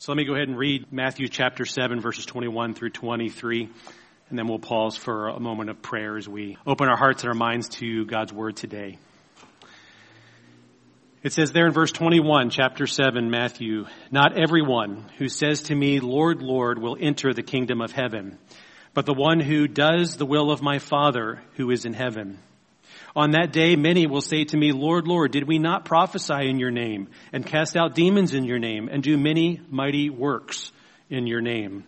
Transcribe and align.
So 0.00 0.12
let 0.12 0.16
me 0.16 0.24
go 0.24 0.36
ahead 0.36 0.46
and 0.46 0.56
read 0.56 0.92
Matthew 0.92 1.26
chapter 1.26 1.66
7, 1.66 2.00
verses 2.00 2.24
21 2.24 2.74
through 2.74 2.90
23, 2.90 3.68
and 4.30 4.38
then 4.38 4.46
we'll 4.46 4.60
pause 4.60 4.96
for 4.96 5.26
a 5.26 5.40
moment 5.40 5.70
of 5.70 5.82
prayer 5.82 6.16
as 6.16 6.28
we 6.28 6.56
open 6.64 6.88
our 6.88 6.96
hearts 6.96 7.24
and 7.24 7.30
our 7.30 7.34
minds 7.34 7.68
to 7.80 8.06
God's 8.06 8.32
word 8.32 8.54
today. 8.54 8.96
It 11.24 11.32
says 11.32 11.50
there 11.50 11.66
in 11.66 11.72
verse 11.72 11.90
21, 11.90 12.50
chapter 12.50 12.86
7, 12.86 13.28
Matthew, 13.28 13.86
Not 14.12 14.38
everyone 14.38 15.06
who 15.18 15.28
says 15.28 15.62
to 15.62 15.74
me, 15.74 15.98
Lord, 15.98 16.42
Lord, 16.42 16.78
will 16.78 16.96
enter 17.00 17.34
the 17.34 17.42
kingdom 17.42 17.80
of 17.80 17.90
heaven, 17.90 18.38
but 18.94 19.04
the 19.04 19.14
one 19.14 19.40
who 19.40 19.66
does 19.66 20.16
the 20.16 20.26
will 20.26 20.52
of 20.52 20.62
my 20.62 20.78
Father 20.78 21.42
who 21.56 21.72
is 21.72 21.84
in 21.84 21.92
heaven. 21.92 22.38
On 23.16 23.32
that 23.32 23.52
day, 23.52 23.76
many 23.76 24.06
will 24.06 24.20
say 24.20 24.44
to 24.44 24.56
me, 24.56 24.72
Lord, 24.72 25.08
Lord, 25.08 25.32
did 25.32 25.46
we 25.46 25.58
not 25.58 25.84
prophesy 25.84 26.48
in 26.48 26.58
your 26.58 26.70
name 26.70 27.08
and 27.32 27.44
cast 27.44 27.76
out 27.76 27.94
demons 27.94 28.34
in 28.34 28.44
your 28.44 28.58
name 28.58 28.88
and 28.88 29.02
do 29.02 29.16
many 29.16 29.60
mighty 29.70 30.10
works 30.10 30.72
in 31.08 31.26
your 31.26 31.40
name? 31.40 31.84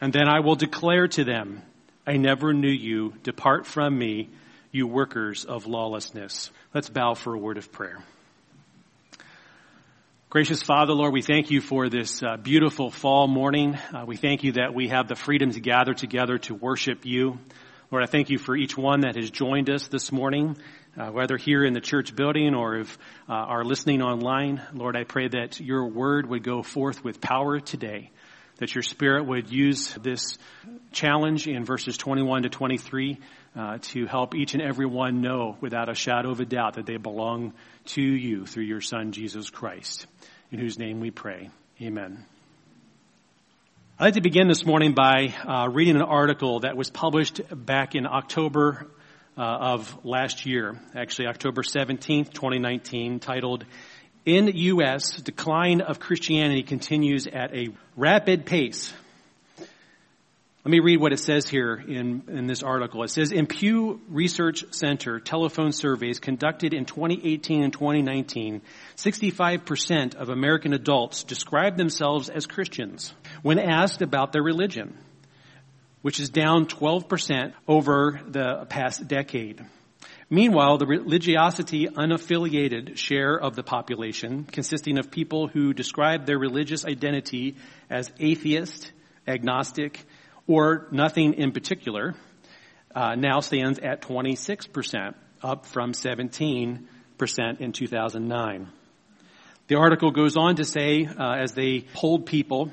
And 0.00 0.12
then 0.12 0.28
I 0.28 0.40
will 0.40 0.56
declare 0.56 1.08
to 1.08 1.24
them, 1.24 1.62
I 2.06 2.16
never 2.18 2.52
knew 2.52 2.68
you. 2.70 3.14
Depart 3.22 3.66
from 3.66 3.96
me, 3.98 4.28
you 4.70 4.86
workers 4.86 5.44
of 5.44 5.66
lawlessness. 5.66 6.50
Let's 6.74 6.88
bow 6.88 7.14
for 7.14 7.34
a 7.34 7.38
word 7.38 7.58
of 7.58 7.72
prayer. 7.72 8.04
Gracious 10.28 10.60
Father, 10.60 10.92
Lord, 10.92 11.12
we 11.12 11.22
thank 11.22 11.50
you 11.50 11.60
for 11.60 11.88
this 11.88 12.22
uh, 12.22 12.36
beautiful 12.36 12.90
fall 12.90 13.26
morning. 13.26 13.76
Uh, 13.94 14.04
we 14.06 14.16
thank 14.16 14.44
you 14.44 14.52
that 14.52 14.74
we 14.74 14.88
have 14.88 15.08
the 15.08 15.14
freedom 15.14 15.52
to 15.52 15.60
gather 15.60 15.94
together 15.94 16.36
to 16.38 16.54
worship 16.54 17.06
you. 17.06 17.38
Lord, 17.96 18.06
I 18.06 18.12
thank 18.12 18.28
you 18.28 18.36
for 18.36 18.54
each 18.54 18.76
one 18.76 19.00
that 19.00 19.16
has 19.16 19.30
joined 19.30 19.70
us 19.70 19.88
this 19.88 20.12
morning, 20.12 20.58
uh, 20.98 21.06
whether 21.06 21.38
here 21.38 21.64
in 21.64 21.72
the 21.72 21.80
church 21.80 22.14
building 22.14 22.54
or 22.54 22.76
if 22.76 22.98
uh, 23.26 23.32
are 23.32 23.64
listening 23.64 24.02
online. 24.02 24.60
Lord, 24.74 24.98
I 24.98 25.04
pray 25.04 25.28
that 25.28 25.60
your 25.60 25.86
word 25.86 26.28
would 26.28 26.42
go 26.42 26.62
forth 26.62 27.02
with 27.02 27.22
power 27.22 27.58
today, 27.58 28.10
that 28.58 28.74
your 28.74 28.82
spirit 28.82 29.24
would 29.24 29.50
use 29.50 29.94
this 29.94 30.36
challenge 30.92 31.48
in 31.48 31.64
verses 31.64 31.96
21 31.96 32.42
to 32.42 32.50
23 32.50 33.18
uh, 33.56 33.78
to 33.80 34.04
help 34.04 34.34
each 34.34 34.52
and 34.52 34.62
every 34.62 34.84
one 34.84 35.22
know 35.22 35.56
without 35.62 35.88
a 35.88 35.94
shadow 35.94 36.30
of 36.30 36.40
a 36.40 36.44
doubt 36.44 36.74
that 36.74 36.84
they 36.84 36.98
belong 36.98 37.54
to 37.86 38.02
you 38.02 38.44
through 38.44 38.64
your 38.64 38.82
son, 38.82 39.12
Jesus 39.12 39.48
Christ, 39.48 40.06
in 40.52 40.58
whose 40.58 40.78
name 40.78 41.00
we 41.00 41.10
pray. 41.10 41.48
Amen. 41.80 42.26
I'd 43.98 44.04
like 44.04 44.14
to 44.14 44.20
begin 44.20 44.46
this 44.46 44.66
morning 44.66 44.92
by 44.92 45.34
uh, 45.42 45.70
reading 45.70 45.96
an 45.96 46.02
article 46.02 46.60
that 46.60 46.76
was 46.76 46.90
published 46.90 47.40
back 47.50 47.94
in 47.94 48.06
October 48.06 48.88
uh, 49.38 49.40
of 49.40 50.04
last 50.04 50.44
year, 50.44 50.78
actually 50.94 51.28
October 51.28 51.62
17th, 51.62 52.34
2019, 52.34 53.20
titled, 53.20 53.64
In 54.26 54.48
U.S., 54.48 55.16
Decline 55.22 55.80
of 55.80 55.98
Christianity 55.98 56.62
Continues 56.62 57.26
at 57.26 57.56
a 57.56 57.68
Rapid 57.96 58.44
Pace 58.44 58.92
let 60.66 60.72
me 60.72 60.80
read 60.80 61.00
what 61.00 61.12
it 61.12 61.20
says 61.20 61.48
here 61.48 61.74
in, 61.76 62.24
in 62.26 62.48
this 62.48 62.64
article. 62.64 63.04
It 63.04 63.10
says, 63.10 63.30
in 63.30 63.46
Pew 63.46 64.00
Research 64.08 64.64
Center 64.72 65.20
telephone 65.20 65.70
surveys 65.70 66.18
conducted 66.18 66.74
in 66.74 66.86
2018 66.86 67.62
and 67.62 67.72
2019, 67.72 68.62
65% 68.96 70.16
of 70.16 70.28
American 70.28 70.72
adults 70.72 71.22
describe 71.22 71.76
themselves 71.76 72.28
as 72.28 72.46
Christians 72.46 73.14
when 73.42 73.60
asked 73.60 74.02
about 74.02 74.32
their 74.32 74.42
religion, 74.42 74.98
which 76.02 76.18
is 76.18 76.30
down 76.30 76.66
12% 76.66 77.52
over 77.68 78.20
the 78.26 78.66
past 78.68 79.06
decade. 79.06 79.64
Meanwhile, 80.28 80.78
the 80.78 80.86
religiosity 80.86 81.86
unaffiliated 81.86 82.96
share 82.96 83.38
of 83.38 83.54
the 83.54 83.62
population, 83.62 84.42
consisting 84.42 84.98
of 84.98 85.12
people 85.12 85.46
who 85.46 85.72
describe 85.72 86.26
their 86.26 86.40
religious 86.40 86.84
identity 86.84 87.54
as 87.88 88.10
atheist, 88.18 88.90
agnostic, 89.28 90.04
or 90.46 90.86
nothing 90.90 91.34
in 91.34 91.52
particular, 91.52 92.14
uh, 92.94 93.14
now 93.14 93.40
stands 93.40 93.78
at 93.78 94.02
26%, 94.02 95.14
up 95.42 95.66
from 95.66 95.92
17% 95.92 96.86
in 97.60 97.72
2009. 97.72 98.68
The 99.68 99.76
article 99.76 100.10
goes 100.12 100.36
on 100.36 100.56
to 100.56 100.64
say, 100.64 101.06
uh, 101.06 101.32
as 101.34 101.52
they 101.52 101.80
polled 101.80 102.26
people, 102.26 102.72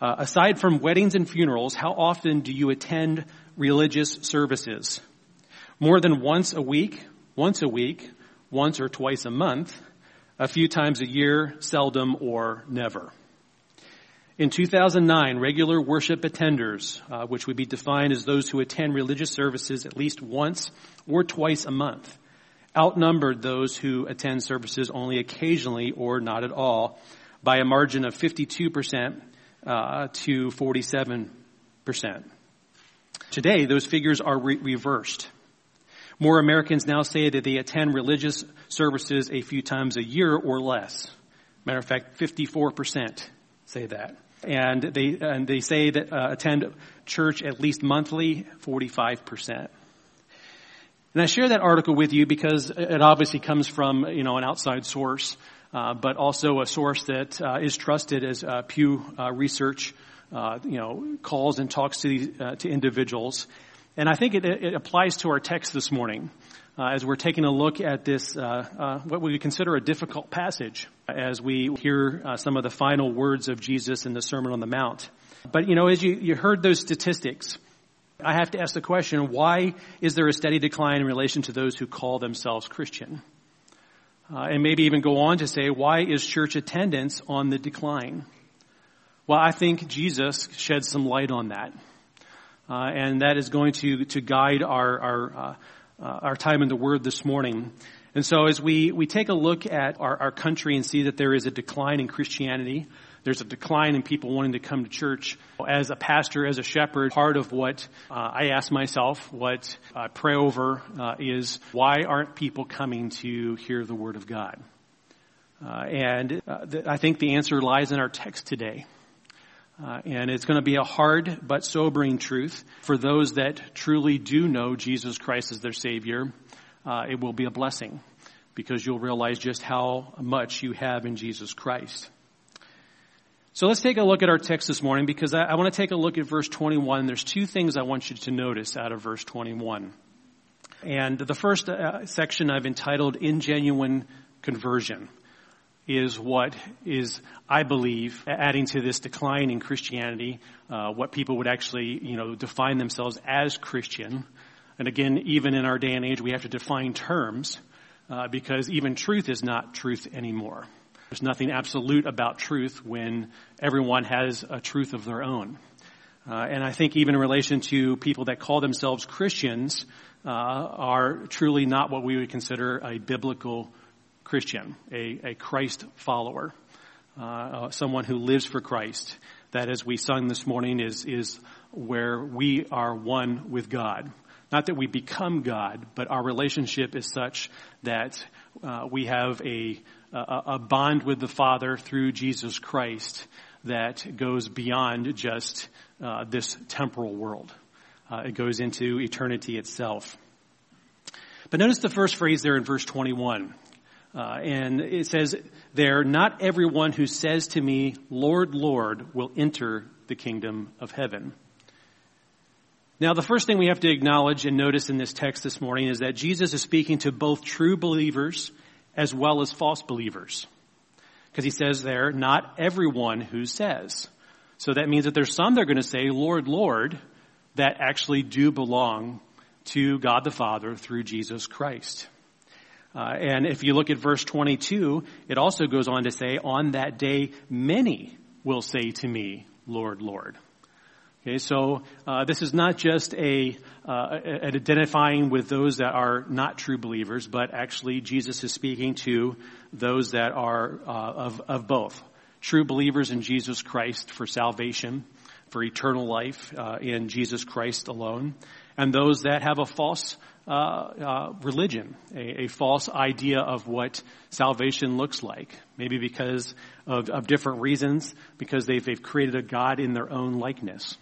uh, 0.00 0.16
aside 0.18 0.58
from 0.58 0.80
weddings 0.80 1.14
and 1.14 1.28
funerals, 1.28 1.74
how 1.74 1.92
often 1.92 2.40
do 2.40 2.52
you 2.52 2.70
attend 2.70 3.26
religious 3.56 4.20
services? 4.22 5.00
More 5.78 6.00
than 6.00 6.20
once 6.20 6.54
a 6.54 6.62
week, 6.62 7.04
once 7.36 7.62
a 7.62 7.68
week, 7.68 8.10
once 8.50 8.80
or 8.80 8.88
twice 8.88 9.26
a 9.26 9.30
month, 9.30 9.78
a 10.38 10.48
few 10.48 10.68
times 10.68 11.02
a 11.02 11.06
year, 11.06 11.54
seldom 11.60 12.16
or 12.20 12.64
never. 12.68 13.12
In 14.40 14.48
2009, 14.48 15.38
regular 15.38 15.78
worship 15.82 16.22
attenders, 16.22 16.98
uh, 17.10 17.26
which 17.26 17.46
would 17.46 17.56
be 17.56 17.66
defined 17.66 18.10
as 18.10 18.24
those 18.24 18.48
who 18.48 18.60
attend 18.60 18.94
religious 18.94 19.32
services 19.32 19.84
at 19.84 19.98
least 19.98 20.22
once 20.22 20.70
or 21.06 21.24
twice 21.24 21.66
a 21.66 21.70
month, 21.70 22.16
outnumbered 22.74 23.42
those 23.42 23.76
who 23.76 24.06
attend 24.06 24.42
services 24.42 24.90
only 24.90 25.18
occasionally 25.18 25.92
or 25.94 26.20
not 26.20 26.42
at 26.42 26.52
all 26.52 26.98
by 27.42 27.58
a 27.58 27.66
margin 27.66 28.06
of 28.06 28.14
52% 28.16 29.20
uh, 29.66 30.08
to 30.10 30.46
47%. 30.46 31.28
Today, 33.30 33.66
those 33.66 33.84
figures 33.84 34.22
are 34.22 34.40
re- 34.40 34.56
reversed. 34.56 35.28
More 36.18 36.38
Americans 36.38 36.86
now 36.86 37.02
say 37.02 37.28
that 37.28 37.44
they 37.44 37.58
attend 37.58 37.92
religious 37.92 38.42
services 38.68 39.28
a 39.30 39.42
few 39.42 39.60
times 39.60 39.98
a 39.98 40.02
year 40.02 40.34
or 40.34 40.62
less. 40.62 41.10
Matter 41.66 41.80
of 41.80 41.84
fact, 41.84 42.18
54% 42.18 43.22
say 43.66 43.84
that 43.84 44.16
and 44.44 44.82
they 44.82 45.18
and 45.20 45.46
they 45.46 45.60
say 45.60 45.90
that 45.90 46.12
uh, 46.12 46.28
attend 46.30 46.72
church 47.06 47.42
at 47.42 47.60
least 47.60 47.82
monthly, 47.82 48.46
45 48.60 49.24
percent. 49.24 49.70
And 51.12 51.22
I 51.22 51.26
share 51.26 51.48
that 51.48 51.60
article 51.60 51.94
with 51.94 52.12
you 52.12 52.26
because 52.26 52.70
it 52.70 53.02
obviously 53.02 53.40
comes 53.40 53.66
from 53.66 54.06
you 54.06 54.22
know 54.22 54.36
an 54.36 54.44
outside 54.44 54.86
source, 54.86 55.36
uh, 55.74 55.94
but 55.94 56.16
also 56.16 56.60
a 56.60 56.66
source 56.66 57.04
that 57.04 57.40
uh, 57.40 57.58
is 57.60 57.76
trusted 57.76 58.24
as 58.24 58.44
uh, 58.44 58.62
Pew 58.62 59.04
uh, 59.18 59.32
Research, 59.32 59.94
uh, 60.32 60.58
you 60.64 60.78
know, 60.78 61.16
calls 61.22 61.58
and 61.58 61.70
talks 61.70 62.00
to 62.02 62.08
these, 62.08 62.28
to 62.58 62.68
individuals. 62.68 63.46
And 63.96 64.08
I 64.08 64.14
think 64.14 64.34
it, 64.34 64.44
it 64.44 64.74
applies 64.74 65.16
to 65.18 65.30
our 65.30 65.40
text 65.40 65.72
this 65.74 65.90
morning 65.90 66.30
uh, 66.80 66.92
as 66.94 67.04
we're 67.04 67.16
taking 67.16 67.44
a 67.44 67.50
look 67.50 67.80
at 67.80 68.04
this, 68.04 68.36
uh, 68.36 68.40
uh, 68.78 68.98
what 69.00 69.20
we 69.20 69.38
consider 69.38 69.76
a 69.76 69.80
difficult 69.80 70.30
passage 70.30 70.88
as 71.10 71.40
we 71.40 71.74
hear 71.80 72.22
uh, 72.24 72.36
some 72.36 72.56
of 72.56 72.62
the 72.62 72.70
final 72.70 73.12
words 73.12 73.48
of 73.48 73.60
Jesus 73.60 74.06
in 74.06 74.12
the 74.12 74.22
Sermon 74.22 74.52
on 74.52 74.60
the 74.60 74.66
Mount. 74.66 75.10
But 75.50 75.68
you 75.68 75.74
know, 75.74 75.88
as 75.88 76.02
you, 76.02 76.14
you 76.14 76.34
heard 76.34 76.62
those 76.62 76.80
statistics, 76.80 77.58
I 78.24 78.34
have 78.34 78.50
to 78.52 78.60
ask 78.60 78.74
the 78.74 78.80
question, 78.80 79.30
why 79.30 79.74
is 80.00 80.14
there 80.14 80.28
a 80.28 80.32
steady 80.32 80.58
decline 80.58 81.00
in 81.00 81.06
relation 81.06 81.42
to 81.42 81.52
those 81.52 81.76
who 81.76 81.86
call 81.86 82.18
themselves 82.18 82.68
Christian? 82.68 83.22
Uh, 84.32 84.48
and 84.50 84.62
maybe 84.62 84.84
even 84.84 85.00
go 85.00 85.18
on 85.18 85.38
to 85.38 85.46
say, 85.46 85.70
why 85.70 86.02
is 86.02 86.24
church 86.24 86.54
attendance 86.54 87.20
on 87.26 87.50
the 87.50 87.58
decline? 87.58 88.24
Well, 89.26 89.38
I 89.38 89.50
think 89.50 89.88
Jesus 89.88 90.48
sheds 90.56 90.88
some 90.88 91.06
light 91.06 91.30
on 91.30 91.48
that. 91.48 91.72
Uh, 92.68 92.90
and 92.94 93.22
that 93.22 93.36
is 93.36 93.48
going 93.48 93.72
to, 93.72 94.04
to 94.04 94.20
guide 94.20 94.62
our, 94.62 95.00
our, 95.00 95.36
uh, 95.36 95.54
uh, 96.00 96.18
our 96.22 96.36
time 96.36 96.62
in 96.62 96.68
the 96.68 96.76
Word 96.76 97.02
this 97.02 97.24
morning. 97.24 97.72
And 98.14 98.26
so 98.26 98.46
as 98.46 98.60
we, 98.60 98.90
we 98.90 99.06
take 99.06 99.28
a 99.28 99.34
look 99.34 99.66
at 99.66 100.00
our, 100.00 100.16
our 100.20 100.30
country 100.32 100.74
and 100.74 100.84
see 100.84 101.04
that 101.04 101.16
there 101.16 101.32
is 101.32 101.46
a 101.46 101.50
decline 101.50 102.00
in 102.00 102.08
Christianity, 102.08 102.88
there's 103.22 103.40
a 103.40 103.44
decline 103.44 103.94
in 103.94 104.02
people 104.02 104.32
wanting 104.32 104.52
to 104.52 104.58
come 104.58 104.84
to 104.84 104.90
church. 104.90 105.38
As 105.68 105.90
a 105.90 105.96
pastor, 105.96 106.46
as 106.46 106.58
a 106.58 106.62
shepherd, 106.62 107.12
part 107.12 107.36
of 107.36 107.52
what 107.52 107.86
uh, 108.10 108.14
I 108.14 108.48
ask 108.48 108.72
myself, 108.72 109.32
what 109.32 109.76
I 109.94 110.08
pray 110.08 110.34
over, 110.34 110.82
uh, 110.98 111.16
is 111.18 111.60
why 111.72 112.02
aren't 112.08 112.34
people 112.34 112.64
coming 112.64 113.10
to 113.10 113.56
hear 113.56 113.84
the 113.84 113.94
Word 113.94 114.16
of 114.16 114.26
God? 114.26 114.56
Uh, 115.64 115.84
and 115.84 116.40
uh, 116.48 116.64
th- 116.64 116.86
I 116.86 116.96
think 116.96 117.18
the 117.18 117.34
answer 117.34 117.60
lies 117.60 117.92
in 117.92 118.00
our 118.00 118.08
text 118.08 118.46
today. 118.46 118.86
Uh, 119.82 120.00
and 120.04 120.30
it's 120.30 120.44
going 120.44 120.58
to 120.58 120.64
be 120.64 120.76
a 120.76 120.82
hard 120.82 121.38
but 121.42 121.64
sobering 121.64 122.18
truth 122.18 122.64
for 122.82 122.98
those 122.98 123.34
that 123.34 123.74
truly 123.74 124.18
do 124.18 124.48
know 124.48 124.76
Jesus 124.76 125.16
Christ 125.18 125.52
as 125.52 125.60
their 125.60 125.72
Savior. 125.72 126.32
Uh, 126.84 127.04
it 127.08 127.20
will 127.20 127.32
be 127.32 127.44
a 127.44 127.50
blessing 127.50 128.00
because 128.54 128.84
you'll 128.84 128.98
realize 128.98 129.38
just 129.38 129.62
how 129.62 130.14
much 130.20 130.62
you 130.62 130.72
have 130.72 131.06
in 131.06 131.16
Jesus 131.16 131.52
Christ. 131.52 132.10
So 133.52 133.66
let's 133.66 133.80
take 133.80 133.96
a 133.96 134.02
look 134.02 134.22
at 134.22 134.28
our 134.28 134.38
text 134.38 134.68
this 134.68 134.82
morning 134.82 135.06
because 135.06 135.34
I, 135.34 135.42
I 135.42 135.54
want 135.56 135.72
to 135.72 135.76
take 135.76 135.90
a 135.90 135.96
look 135.96 136.18
at 136.18 136.26
verse 136.26 136.48
21. 136.48 137.06
There's 137.06 137.24
two 137.24 137.46
things 137.46 137.76
I 137.76 137.82
want 137.82 138.08
you 138.08 138.16
to 138.16 138.30
notice 138.30 138.76
out 138.76 138.92
of 138.92 139.02
verse 139.02 139.24
21. 139.24 139.92
And 140.82 141.18
the 141.18 141.34
first 141.34 141.68
uh, 141.68 142.06
section 142.06 142.50
I've 142.50 142.64
entitled 142.64 143.18
Ingenuine 143.18 144.04
Conversion 144.40 145.08
is 145.86 146.18
what 146.18 146.56
is, 146.84 147.20
I 147.48 147.64
believe, 147.64 148.24
adding 148.26 148.66
to 148.66 148.80
this 148.80 149.00
decline 149.00 149.50
in 149.50 149.60
Christianity, 149.60 150.40
uh, 150.70 150.92
what 150.92 151.10
people 151.10 151.38
would 151.38 151.48
actually, 151.48 151.98
you 152.02 152.16
know, 152.16 152.34
define 152.34 152.78
themselves 152.78 153.18
as 153.26 153.56
Christian. 153.56 154.24
And 154.80 154.88
again, 154.88 155.18
even 155.26 155.52
in 155.52 155.66
our 155.66 155.78
day 155.78 155.92
and 155.92 156.06
age, 156.06 156.22
we 156.22 156.30
have 156.30 156.40
to 156.40 156.48
define 156.48 156.94
terms 156.94 157.58
uh, 158.08 158.28
because 158.28 158.70
even 158.70 158.94
truth 158.94 159.28
is 159.28 159.44
not 159.44 159.74
truth 159.74 160.08
anymore. 160.14 160.64
There's 161.10 161.20
nothing 161.20 161.50
absolute 161.50 162.06
about 162.06 162.38
truth 162.38 162.82
when 162.82 163.30
everyone 163.60 164.04
has 164.04 164.42
a 164.48 164.58
truth 164.58 164.94
of 164.94 165.04
their 165.04 165.22
own. 165.22 165.58
Uh, 166.26 166.46
and 166.48 166.64
I 166.64 166.72
think 166.72 166.96
even 166.96 167.14
in 167.14 167.20
relation 167.20 167.60
to 167.60 167.98
people 167.98 168.24
that 168.24 168.38
call 168.40 168.62
themselves 168.62 169.04
Christians, 169.04 169.84
uh, 170.24 170.30
are 170.30 171.26
truly 171.26 171.66
not 171.66 171.90
what 171.90 172.02
we 172.02 172.16
would 172.16 172.30
consider 172.30 172.78
a 172.78 172.96
biblical 172.96 173.70
Christian, 174.24 174.76
a, 174.90 175.20
a 175.22 175.34
Christ 175.34 175.84
follower, 175.96 176.54
uh, 177.20 177.24
uh, 177.24 177.70
someone 177.70 178.06
who 178.06 178.16
lives 178.16 178.46
for 178.46 178.62
Christ. 178.62 179.14
That, 179.50 179.68
as 179.68 179.84
we 179.84 179.98
sung 179.98 180.28
this 180.28 180.46
morning, 180.46 180.80
is 180.80 181.04
is 181.04 181.38
where 181.70 182.24
we 182.24 182.64
are 182.70 182.94
one 182.94 183.50
with 183.50 183.68
God. 183.68 184.10
Not 184.52 184.66
that 184.66 184.76
we 184.76 184.86
become 184.86 185.42
God, 185.42 185.86
but 185.94 186.10
our 186.10 186.22
relationship 186.22 186.96
is 186.96 187.10
such 187.12 187.50
that 187.84 188.24
uh, 188.62 188.88
we 188.90 189.06
have 189.06 189.40
a, 189.42 189.80
a, 190.12 190.42
a 190.46 190.58
bond 190.58 191.04
with 191.04 191.20
the 191.20 191.28
Father 191.28 191.76
through 191.76 192.12
Jesus 192.12 192.58
Christ 192.58 193.26
that 193.64 194.16
goes 194.16 194.48
beyond 194.48 195.14
just 195.16 195.68
uh, 196.02 196.24
this 196.24 196.56
temporal 196.68 197.14
world. 197.14 197.52
Uh, 198.10 198.22
it 198.26 198.34
goes 198.34 198.58
into 198.58 198.98
eternity 198.98 199.56
itself. 199.56 200.16
But 201.50 201.60
notice 201.60 201.78
the 201.78 201.88
first 201.88 202.16
phrase 202.16 202.42
there 202.42 202.56
in 202.56 202.64
verse 202.64 202.84
21. 202.84 203.54
Uh, 204.12 204.18
and 204.18 204.80
it 204.80 205.06
says 205.06 205.36
there, 205.74 206.02
not 206.02 206.42
everyone 206.42 206.90
who 206.90 207.06
says 207.06 207.48
to 207.48 207.60
me, 207.60 207.94
Lord, 208.08 208.54
Lord, 208.54 209.14
will 209.14 209.30
enter 209.36 209.86
the 210.08 210.16
kingdom 210.16 210.72
of 210.80 210.90
heaven. 210.90 211.32
Now, 213.00 213.14
the 213.14 213.22
first 213.22 213.46
thing 213.46 213.56
we 213.56 213.68
have 213.68 213.80
to 213.80 213.90
acknowledge 213.90 214.44
and 214.44 214.58
notice 214.58 214.90
in 214.90 214.98
this 214.98 215.14
text 215.14 215.42
this 215.42 215.58
morning 215.58 215.88
is 215.88 216.00
that 216.00 216.14
Jesus 216.14 216.52
is 216.52 216.60
speaking 216.60 216.98
to 216.98 217.10
both 217.10 217.42
true 217.42 217.78
believers 217.78 218.52
as 218.94 219.14
well 219.14 219.40
as 219.40 219.50
false 219.50 219.80
believers. 219.80 220.46
Because 221.30 221.44
he 221.44 221.50
says 221.50 221.82
there, 221.82 222.12
not 222.12 222.56
everyone 222.58 223.22
who 223.22 223.46
says. 223.46 224.06
So 224.58 224.74
that 224.74 224.86
means 224.86 225.06
that 225.06 225.14
there's 225.14 225.34
some 225.34 225.54
that 225.54 225.62
are 225.62 225.64
going 225.64 225.78
to 225.78 225.82
say, 225.82 226.10
Lord, 226.10 226.46
Lord, 226.46 226.98
that 227.54 227.78
actually 227.80 228.22
do 228.22 228.52
belong 228.52 229.20
to 229.66 229.98
God 229.98 230.24
the 230.24 230.30
Father 230.30 230.76
through 230.76 231.04
Jesus 231.04 231.46
Christ. 231.46 232.06
Uh, 232.94 233.14
and 233.18 233.46
if 233.46 233.62
you 233.62 233.72
look 233.72 233.88
at 233.88 233.96
verse 233.96 234.24
22, 234.24 235.04
it 235.26 235.38
also 235.38 235.66
goes 235.66 235.88
on 235.88 236.04
to 236.04 236.10
say, 236.10 236.38
on 236.42 236.72
that 236.72 236.98
day, 236.98 237.30
many 237.48 238.18
will 238.44 238.60
say 238.60 238.90
to 238.90 239.08
me, 239.08 239.46
Lord, 239.66 240.02
Lord. 240.02 240.36
Okay, 241.22 241.36
so 241.36 241.82
uh, 242.06 242.24
this 242.24 242.40
is 242.40 242.54
not 242.54 242.78
just 242.78 243.14
a 243.14 243.54
uh, 243.86 244.20
identifying 244.42 245.28
with 245.28 245.50
those 245.50 245.76
that 245.76 245.92
are 245.92 246.24
not 246.30 246.56
true 246.56 246.78
believers, 246.78 247.26
but 247.26 247.52
actually 247.52 248.00
Jesus 248.00 248.42
is 248.42 248.52
speaking 248.54 248.94
to 248.94 249.36
those 249.70 250.12
that 250.12 250.32
are 250.32 250.80
uh, 250.86 250.90
of 250.90 251.42
of 251.46 251.66
both 251.66 252.02
true 252.40 252.64
believers 252.64 253.10
in 253.10 253.20
Jesus 253.20 253.60
Christ 253.60 254.10
for 254.10 254.26
salvation, 254.26 255.04
for 255.50 255.62
eternal 255.62 256.06
life 256.06 256.54
uh, 256.56 256.78
in 256.80 257.08
Jesus 257.08 257.44
Christ 257.44 257.88
alone, 257.88 258.34
and 258.78 258.90
those 258.90 259.24
that 259.24 259.42
have 259.42 259.58
a 259.58 259.66
false 259.66 260.16
uh, 260.48 260.50
uh, 260.50 261.32
religion, 261.42 261.96
a, 262.14 262.44
a, 262.44 262.46
false 262.48 262.88
idea 262.88 263.40
of 263.40 263.68
what 263.68 264.02
salvation 264.30 264.96
looks 264.96 265.22
like. 265.22 265.54
Maybe 265.76 265.98
because 265.98 266.54
of, 266.86 267.10
of 267.10 267.26
different 267.26 267.60
reasons, 267.60 268.14
because 268.38 268.64
they've, 268.64 268.84
they've 268.84 269.02
created 269.02 269.36
a 269.36 269.42
God 269.42 269.80
in 269.80 269.92
their 269.92 270.10
own 270.10 270.40
likeness 270.40 270.96